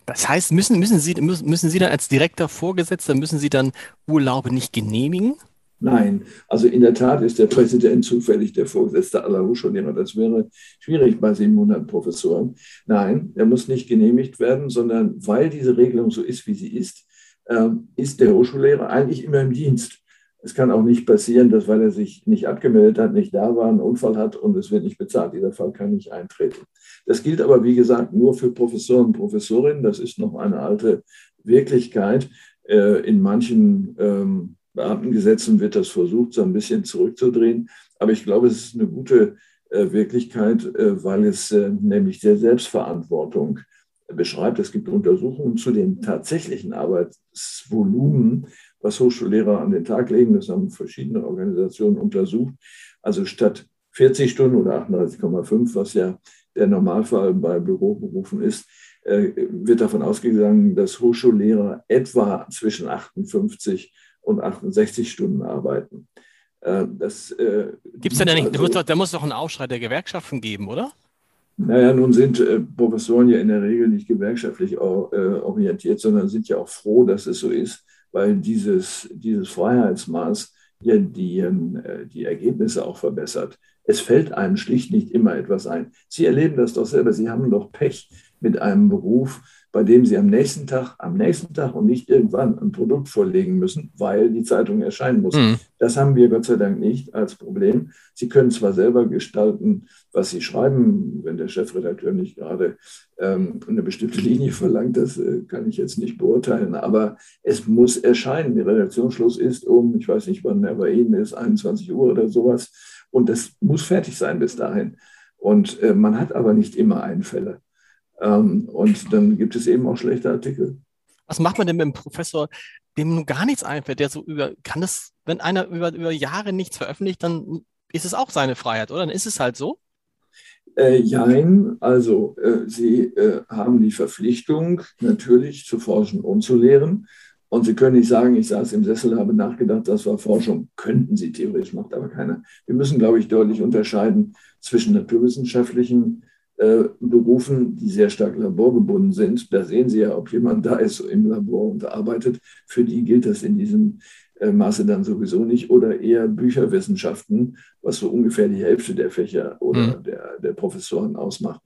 Das 0.06 0.28
heißt, 0.28 0.52
müssen, 0.52 0.78
müssen, 0.78 0.98
Sie, 0.98 1.14
müssen 1.20 1.70
Sie 1.70 1.78
dann 1.78 1.92
als 1.92 2.08
direkter 2.08 2.48
Vorgesetzter, 2.48 3.14
müssen 3.14 3.38
Sie 3.38 3.50
dann 3.50 3.72
Urlaube 4.06 4.52
nicht 4.52 4.72
genehmigen? 4.72 5.34
Nein, 5.82 6.22
also 6.48 6.68
in 6.68 6.80
der 6.80 6.94
Tat 6.94 7.22
ist 7.22 7.40
der 7.40 7.46
Präsident 7.46 8.04
zufällig 8.04 8.52
der 8.52 8.66
Vorgesetzte 8.66 9.24
aller 9.24 9.44
Hochschullehrer. 9.44 9.92
Das 9.92 10.16
wäre 10.16 10.48
schwierig 10.78 11.20
bei 11.20 11.34
700 11.34 11.88
Professoren. 11.88 12.54
Nein, 12.86 13.32
er 13.34 13.46
muss 13.46 13.66
nicht 13.66 13.88
genehmigt 13.88 14.38
werden, 14.38 14.70
sondern 14.70 15.14
weil 15.26 15.50
diese 15.50 15.76
Regelung 15.76 16.12
so 16.12 16.22
ist, 16.22 16.46
wie 16.46 16.54
sie 16.54 16.72
ist, 16.72 17.04
ähm, 17.48 17.88
ist 17.96 18.20
der 18.20 18.32
Hochschullehrer 18.32 18.90
eigentlich 18.90 19.24
immer 19.24 19.40
im 19.40 19.52
Dienst. 19.52 20.01
Es 20.44 20.54
kann 20.54 20.72
auch 20.72 20.82
nicht 20.82 21.06
passieren, 21.06 21.50
dass, 21.50 21.68
weil 21.68 21.82
er 21.82 21.92
sich 21.92 22.26
nicht 22.26 22.48
abgemeldet 22.48 22.98
hat, 22.98 23.12
nicht 23.12 23.32
da 23.32 23.54
war, 23.54 23.68
einen 23.68 23.80
Unfall 23.80 24.16
hat 24.16 24.34
und 24.34 24.56
es 24.56 24.72
wird 24.72 24.82
nicht 24.82 24.98
bezahlt. 24.98 25.34
Dieser 25.34 25.52
Fall 25.52 25.72
kann 25.72 25.94
nicht 25.94 26.12
eintreten. 26.12 26.66
Das 27.06 27.22
gilt 27.22 27.40
aber, 27.40 27.62
wie 27.62 27.76
gesagt, 27.76 28.12
nur 28.12 28.34
für 28.34 28.50
Professoren 28.50 29.06
und 29.06 29.12
Professorinnen. 29.12 29.84
Das 29.84 30.00
ist 30.00 30.18
noch 30.18 30.34
eine 30.34 30.58
alte 30.58 31.04
Wirklichkeit. 31.44 32.28
Äh, 32.64 33.06
in 33.06 33.20
manchen 33.20 33.94
ähm, 34.00 34.56
Beamtengesetzen 34.74 35.60
wird 35.60 35.76
das 35.76 35.88
versucht, 35.88 36.32
so 36.32 36.42
ein 36.42 36.52
bisschen 36.52 36.82
zurückzudrehen. 36.82 37.68
Aber 38.00 38.10
ich 38.10 38.24
glaube, 38.24 38.48
es 38.48 38.66
ist 38.66 38.74
eine 38.74 38.88
gute 38.88 39.36
äh, 39.70 39.92
Wirklichkeit, 39.92 40.64
äh, 40.74 41.04
weil 41.04 41.24
es 41.24 41.52
nämlich 41.52 42.18
der 42.18 42.36
Selbstverantwortung 42.36 43.60
beschreibt. 44.08 44.58
Es 44.58 44.72
gibt 44.72 44.88
Untersuchungen 44.88 45.56
zu 45.56 45.70
den 45.70 46.00
tatsächlichen 46.00 46.72
Arbeitsvolumen 46.72 48.46
was 48.82 49.00
Hochschullehrer 49.00 49.60
an 49.60 49.70
den 49.70 49.84
Tag 49.84 50.10
legen. 50.10 50.34
Das 50.34 50.48
haben 50.48 50.70
verschiedene 50.70 51.24
Organisationen 51.24 51.98
untersucht. 51.98 52.54
Also 53.00 53.24
statt 53.24 53.66
40 53.92 54.30
Stunden 54.30 54.56
oder 54.56 54.86
38,5, 54.86 55.74
was 55.74 55.94
ja 55.94 56.18
der 56.54 56.66
Normalfall 56.66 57.34
bei 57.34 57.58
Büroberufen 57.58 58.42
ist, 58.42 58.66
äh, 59.04 59.30
wird 59.50 59.80
davon 59.80 60.02
ausgegangen, 60.02 60.74
dass 60.74 61.00
Hochschullehrer 61.00 61.84
etwa 61.88 62.46
zwischen 62.50 62.88
58 62.88 63.92
und 64.20 64.40
68 64.40 65.10
Stunden 65.10 65.42
arbeiten. 65.42 66.08
Äh, 66.60 66.86
das 66.98 67.32
äh, 67.32 67.72
gibt 67.96 68.12
es 68.12 68.18
denn 68.18 68.34
nicht, 68.34 68.58
also, 68.58 68.82
da 68.82 68.94
muss 68.94 69.10
doch 69.10 69.22
einen 69.22 69.32
Aufschrei 69.32 69.66
der 69.66 69.80
Gewerkschaften 69.80 70.40
geben, 70.40 70.68
oder? 70.68 70.92
Naja, 71.56 71.92
nun 71.92 72.12
sind 72.12 72.40
äh, 72.40 72.60
Professoren 72.60 73.28
ja 73.28 73.38
in 73.38 73.48
der 73.48 73.62
Regel 73.62 73.88
nicht 73.88 74.08
gewerkschaftlich 74.08 74.78
orientiert, 74.78 76.00
sondern 76.00 76.28
sind 76.28 76.48
ja 76.48 76.56
auch 76.56 76.68
froh, 76.68 77.04
dass 77.04 77.26
es 77.26 77.40
so 77.40 77.50
ist, 77.50 77.84
weil 78.12 78.36
dieses, 78.36 79.08
dieses 79.12 79.48
Freiheitsmaß 79.48 80.54
ja 80.82 80.96
die, 80.96 81.38
ähm, 81.38 81.82
die 82.12 82.24
Ergebnisse 82.24 82.84
auch 82.84 82.96
verbessert. 82.96 83.58
Es 83.84 84.00
fällt 84.00 84.32
einem 84.32 84.56
schlicht 84.56 84.92
nicht 84.92 85.10
immer 85.10 85.34
etwas 85.34 85.66
ein. 85.66 85.92
Sie 86.08 86.26
erleben 86.26 86.56
das 86.56 86.74
doch 86.74 86.86
selber. 86.86 87.12
Sie 87.12 87.28
haben 87.28 87.50
doch 87.50 87.72
Pech 87.72 88.08
mit 88.42 88.60
einem 88.60 88.88
Beruf, 88.88 89.40
bei 89.72 89.84
dem 89.84 90.04
Sie 90.04 90.18
am 90.18 90.26
nächsten 90.26 90.66
Tag, 90.66 90.96
am 90.98 91.16
nächsten 91.16 91.54
Tag 91.54 91.74
und 91.74 91.86
nicht 91.86 92.10
irgendwann 92.10 92.58
ein 92.58 92.72
Produkt 92.72 93.08
vorlegen 93.08 93.58
müssen, 93.58 93.90
weil 93.96 94.30
die 94.30 94.42
Zeitung 94.42 94.82
erscheinen 94.82 95.22
muss. 95.22 95.34
Mhm. 95.34 95.56
Das 95.78 95.96
haben 95.96 96.14
wir 96.14 96.28
Gott 96.28 96.44
sei 96.44 96.56
Dank 96.56 96.78
nicht 96.78 97.14
als 97.14 97.36
Problem. 97.36 97.90
Sie 98.12 98.28
können 98.28 98.50
zwar 98.50 98.74
selber 98.74 99.06
gestalten, 99.06 99.86
was 100.12 100.30
Sie 100.30 100.42
schreiben, 100.42 101.20
wenn 101.24 101.38
der 101.38 101.48
Chefredakteur 101.48 102.12
nicht 102.12 102.36
gerade 102.36 102.76
ähm, 103.18 103.60
eine 103.66 103.82
bestimmte 103.82 104.20
Linie 104.20 104.52
verlangt, 104.52 104.98
das 104.98 105.16
äh, 105.16 105.40
kann 105.48 105.66
ich 105.66 105.78
jetzt 105.78 105.96
nicht 105.98 106.18
beurteilen, 106.18 106.74
aber 106.74 107.16
es 107.42 107.66
muss 107.66 107.96
erscheinen. 107.96 108.54
Der 108.56 108.66
Redaktionsschluss 108.66 109.38
ist 109.38 109.64
um, 109.64 109.96
ich 109.96 110.06
weiß 110.06 110.26
nicht, 110.26 110.44
wann 110.44 110.62
er 110.64 110.74
bei 110.74 110.90
Ihnen 110.90 111.14
ist, 111.14 111.32
21 111.32 111.90
Uhr 111.92 112.10
oder 112.10 112.28
sowas. 112.28 112.70
Und 113.10 113.28
das 113.28 113.52
muss 113.60 113.82
fertig 113.82 114.18
sein 114.18 114.38
bis 114.38 114.56
dahin. 114.56 114.96
Und 115.38 115.82
äh, 115.82 115.94
man 115.94 116.20
hat 116.20 116.34
aber 116.34 116.52
nicht 116.54 116.76
immer 116.76 117.02
Einfälle. 117.02 117.60
Ähm, 118.22 118.68
und 118.68 119.12
dann 119.12 119.36
gibt 119.36 119.56
es 119.56 119.66
eben 119.66 119.86
auch 119.86 119.96
schlechte 119.96 120.30
Artikel. 120.30 120.78
Was 121.26 121.40
macht 121.40 121.58
man 121.58 121.66
denn 121.66 121.76
mit 121.76 121.82
einem 121.82 121.92
Professor, 121.92 122.48
dem 122.96 123.14
nun 123.14 123.26
gar 123.26 123.44
nichts 123.44 123.64
einfällt, 123.64 124.00
der 124.00 124.08
so 124.08 124.22
über, 124.24 124.52
kann 124.62 124.80
das, 124.80 125.12
wenn 125.24 125.40
einer 125.40 125.66
über, 125.66 125.92
über 125.92 126.12
Jahre 126.12 126.52
nichts 126.52 126.76
veröffentlicht, 126.76 127.22
dann 127.22 127.64
ist 127.92 128.04
es 128.04 128.14
auch 128.14 128.30
seine 128.30 128.54
Freiheit, 128.54 128.90
oder? 128.90 129.00
Dann 129.00 129.10
ist 129.10 129.26
es 129.26 129.40
halt 129.40 129.56
so? 129.56 129.78
Äh, 130.76 130.98
jein, 130.98 131.76
also 131.80 132.36
äh, 132.42 132.68
Sie 132.68 133.04
äh, 133.04 133.42
haben 133.48 133.80
die 133.80 133.90
Verpflichtung, 133.90 134.82
natürlich 135.00 135.66
zu 135.66 135.78
forschen 135.78 136.20
und 136.20 136.42
zu 136.42 136.56
lehren. 136.56 137.08
Und 137.48 137.66
Sie 137.66 137.74
können 137.74 137.96
nicht 137.96 138.08
sagen, 138.08 138.34
ich 138.36 138.48
saß 138.48 138.72
im 138.72 138.84
Sessel, 138.84 139.18
habe 139.18 139.34
nachgedacht, 139.34 139.86
das 139.86 140.06
war 140.06 140.16
Forschung. 140.16 140.70
Könnten 140.76 141.16
Sie 141.16 141.32
theoretisch, 141.32 141.74
macht 141.74 141.92
aber 141.92 142.08
keiner. 142.08 142.42
Wir 142.66 142.74
müssen, 142.74 142.98
glaube 142.98 143.18
ich, 143.18 143.28
deutlich 143.28 143.60
unterscheiden 143.60 144.34
zwischen 144.60 144.94
naturwissenschaftlichen 144.94 146.24
Berufen, 147.00 147.76
die 147.76 147.88
sehr 147.88 148.10
stark 148.10 148.36
laborgebunden 148.36 149.12
sind. 149.12 149.52
Da 149.52 149.64
sehen 149.64 149.88
Sie 149.88 150.00
ja, 150.00 150.16
ob 150.16 150.30
jemand 150.30 150.64
da 150.64 150.76
ist 150.76 151.00
im 151.00 151.26
Labor 151.26 151.72
und 151.72 151.84
arbeitet. 151.84 152.38
Für 152.66 152.84
die 152.84 153.02
gilt 153.04 153.26
das 153.26 153.42
in 153.42 153.58
diesem 153.58 153.98
äh, 154.38 154.52
Maße 154.52 154.84
dann 154.86 155.02
sowieso 155.02 155.44
nicht. 155.44 155.70
Oder 155.70 156.00
eher 156.00 156.28
Bücherwissenschaften, 156.28 157.56
was 157.80 157.96
so 157.98 158.10
ungefähr 158.10 158.48
die 158.48 158.62
Hälfte 158.62 158.94
der 158.94 159.10
Fächer 159.10 159.56
oder 159.60 159.98
mhm. 159.98 160.02
der, 160.04 160.38
der 160.40 160.52
Professoren 160.52 161.16
ausmacht. 161.16 161.60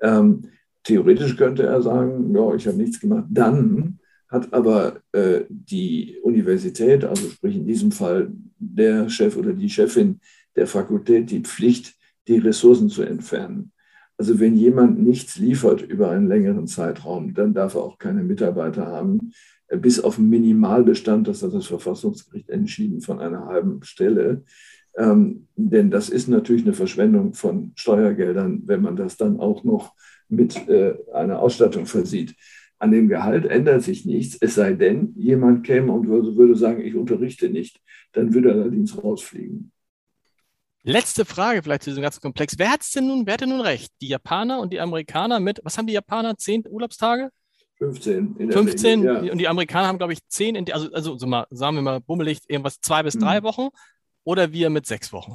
Ähm, 0.00 0.42
theoretisch 0.84 1.36
könnte 1.36 1.64
er 1.64 1.82
sagen, 1.82 2.34
ja, 2.34 2.54
ich 2.54 2.66
habe 2.66 2.76
nichts 2.76 3.00
gemacht. 3.00 3.26
Dann 3.30 3.98
hat 4.28 4.52
aber 4.52 5.00
äh, 5.12 5.42
die 5.48 6.18
Universität, 6.22 7.04
also 7.04 7.28
sprich 7.28 7.56
in 7.56 7.66
diesem 7.66 7.90
Fall 7.90 8.30
der 8.58 9.08
Chef 9.08 9.36
oder 9.36 9.52
die 9.52 9.70
Chefin 9.70 10.20
der 10.54 10.66
Fakultät, 10.66 11.30
die 11.30 11.40
Pflicht, 11.40 11.94
die 12.28 12.38
Ressourcen 12.38 12.88
zu 12.88 13.02
entfernen. 13.02 13.72
Also 14.18 14.40
wenn 14.40 14.56
jemand 14.56 14.98
nichts 15.02 15.36
liefert 15.36 15.82
über 15.82 16.10
einen 16.10 16.28
längeren 16.28 16.66
Zeitraum, 16.66 17.34
dann 17.34 17.52
darf 17.52 17.74
er 17.74 17.82
auch 17.82 17.98
keine 17.98 18.22
Mitarbeiter 18.22 18.86
haben, 18.86 19.32
äh, 19.68 19.76
bis 19.76 20.00
auf 20.00 20.18
Minimalbestand, 20.18 21.28
das 21.28 21.42
hat 21.42 21.54
das 21.54 21.66
Verfassungsgericht 21.66 22.48
entschieden, 22.48 23.00
von 23.00 23.20
einer 23.20 23.46
halben 23.46 23.82
Stelle. 23.82 24.44
Ähm, 24.96 25.48
denn 25.56 25.90
das 25.90 26.08
ist 26.08 26.28
natürlich 26.28 26.62
eine 26.62 26.72
Verschwendung 26.72 27.34
von 27.34 27.72
Steuergeldern, 27.74 28.62
wenn 28.64 28.80
man 28.80 28.96
das 28.96 29.16
dann 29.16 29.38
auch 29.38 29.62
noch 29.64 29.94
mit 30.28 30.68
äh, 30.68 30.94
einer 31.12 31.40
Ausstattung 31.40 31.86
versieht. 31.86 32.34
An 32.78 32.90
dem 32.90 33.08
Gehalt 33.08 33.46
ändert 33.46 33.82
sich 33.82 34.04
nichts, 34.04 34.36
es 34.40 34.54
sei 34.54 34.74
denn, 34.74 35.12
jemand 35.16 35.64
käme 35.64 35.92
und 35.92 36.08
würde, 36.08 36.36
würde 36.36 36.56
sagen, 36.56 36.82
ich 36.82 36.94
unterrichte 36.94 37.48
nicht. 37.48 37.80
Dann 38.12 38.34
würde 38.34 38.50
er 38.50 38.54
allerdings 38.56 39.02
rausfliegen. 39.02 39.72
Letzte 40.88 41.24
Frage 41.24 41.64
vielleicht 41.64 41.82
zu 41.82 41.90
diesem 41.90 42.02
ganzen 42.04 42.20
Komplex. 42.20 42.60
Wer 42.60 42.70
hat 42.70 42.82
es 42.82 42.92
denn 42.92 43.08
nun, 43.08 43.26
wer 43.26 43.34
hat 43.34 43.40
denn 43.40 43.48
nun 43.48 43.60
recht? 43.60 43.92
Die 44.00 44.06
Japaner 44.06 44.60
und 44.60 44.72
die 44.72 44.78
Amerikaner 44.78 45.40
mit, 45.40 45.60
was 45.64 45.76
haben 45.76 45.88
die 45.88 45.92
Japaner? 45.92 46.36
Zehn 46.36 46.62
Urlaubstage? 46.64 47.30
15. 47.78 48.52
15 48.52 49.02
ja. 49.02 49.18
und 49.32 49.38
die 49.38 49.48
Amerikaner 49.48 49.88
haben, 49.88 49.98
glaube 49.98 50.12
ich, 50.12 50.20
zehn, 50.28 50.56
also, 50.72 50.92
also 50.92 51.18
so 51.18 51.26
mal, 51.26 51.44
sagen 51.50 51.74
wir 51.74 51.82
mal 51.82 52.00
bummelig, 52.00 52.38
irgendwas 52.46 52.80
zwei 52.80 53.02
bis 53.02 53.18
drei 53.18 53.38
hm. 53.38 53.42
Wochen 53.42 53.68
oder 54.22 54.52
wir 54.52 54.70
mit 54.70 54.86
sechs 54.86 55.12
Wochen? 55.12 55.34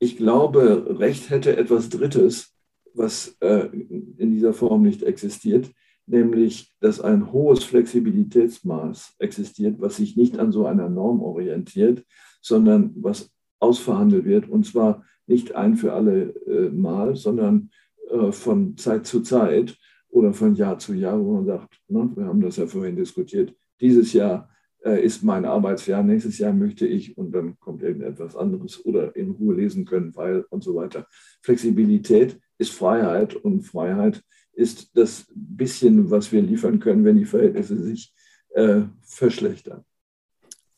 Ich 0.00 0.16
glaube, 0.16 0.98
Recht 0.98 1.30
hätte 1.30 1.56
etwas 1.56 1.88
Drittes, 1.88 2.52
was 2.94 3.36
äh, 3.38 3.68
in 3.68 4.32
dieser 4.32 4.54
Form 4.54 4.82
nicht 4.82 5.04
existiert, 5.04 5.70
nämlich, 6.06 6.74
dass 6.80 7.00
ein 7.00 7.30
hohes 7.30 7.62
Flexibilitätsmaß 7.62 9.14
existiert, 9.20 9.80
was 9.80 9.98
sich 9.98 10.16
nicht 10.16 10.36
an 10.40 10.50
so 10.50 10.66
einer 10.66 10.88
Norm 10.88 11.22
orientiert, 11.22 12.04
sondern 12.42 12.92
was 12.96 13.30
ausverhandelt 13.64 14.24
wird. 14.24 14.48
Und 14.48 14.66
zwar 14.66 15.04
nicht 15.26 15.54
ein 15.54 15.76
für 15.76 15.92
alle 15.92 16.34
äh, 16.46 16.70
Mal, 16.70 17.16
sondern 17.16 17.70
äh, 18.10 18.30
von 18.30 18.76
Zeit 18.76 19.06
zu 19.06 19.22
Zeit 19.22 19.76
oder 20.08 20.32
von 20.32 20.54
Jahr 20.54 20.78
zu 20.78 20.94
Jahr, 20.94 21.18
wo 21.18 21.34
man 21.34 21.46
sagt, 21.46 21.80
ne, 21.88 22.10
wir 22.14 22.26
haben 22.26 22.40
das 22.40 22.56
ja 22.56 22.66
vorhin 22.66 22.96
diskutiert, 22.96 23.54
dieses 23.80 24.12
Jahr 24.12 24.48
äh, 24.84 25.02
ist 25.04 25.24
mein 25.24 25.44
Arbeitsjahr, 25.44 26.02
nächstes 26.02 26.38
Jahr 26.38 26.52
möchte 26.52 26.86
ich 26.86 27.16
und 27.16 27.32
dann 27.32 27.58
kommt 27.58 27.82
irgendetwas 27.82 28.36
anderes 28.36 28.84
oder 28.84 29.16
in 29.16 29.30
Ruhe 29.30 29.54
lesen 29.54 29.84
können, 29.84 30.14
weil 30.14 30.44
und 30.50 30.62
so 30.62 30.74
weiter. 30.76 31.06
Flexibilität 31.42 32.38
ist 32.58 32.72
Freiheit 32.72 33.34
und 33.34 33.62
Freiheit 33.62 34.22
ist 34.52 34.96
das 34.96 35.26
bisschen, 35.34 36.10
was 36.10 36.30
wir 36.30 36.42
liefern 36.42 36.78
können, 36.78 37.04
wenn 37.04 37.16
die 37.16 37.24
Verhältnisse 37.24 37.82
sich 37.82 38.14
äh, 38.50 38.82
verschlechtern. 39.02 39.84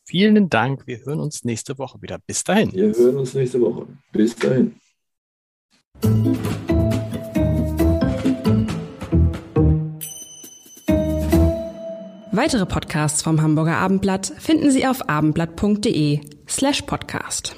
Vielen 0.07 0.49
Dank. 0.49 0.87
Wir 0.87 0.99
hören 1.05 1.19
uns 1.19 1.43
nächste 1.43 1.77
Woche 1.77 2.01
wieder. 2.01 2.17
Bis 2.25 2.41
dahin. 2.45 2.71
Wir 2.71 2.93
hören 2.95 3.17
uns 3.17 3.33
nächste 3.33 3.59
Woche. 3.59 3.87
Bis 4.13 4.33
dahin. 4.37 4.75
Weitere 12.31 12.65
Podcasts 12.65 13.21
vom 13.21 13.41
Hamburger 13.41 13.77
Abendblatt 13.77 14.31
finden 14.37 14.71
Sie 14.71 14.87
auf 14.87 15.09
abendblatt.de 15.09 16.21
slash 16.47 16.83
podcast. 16.83 17.57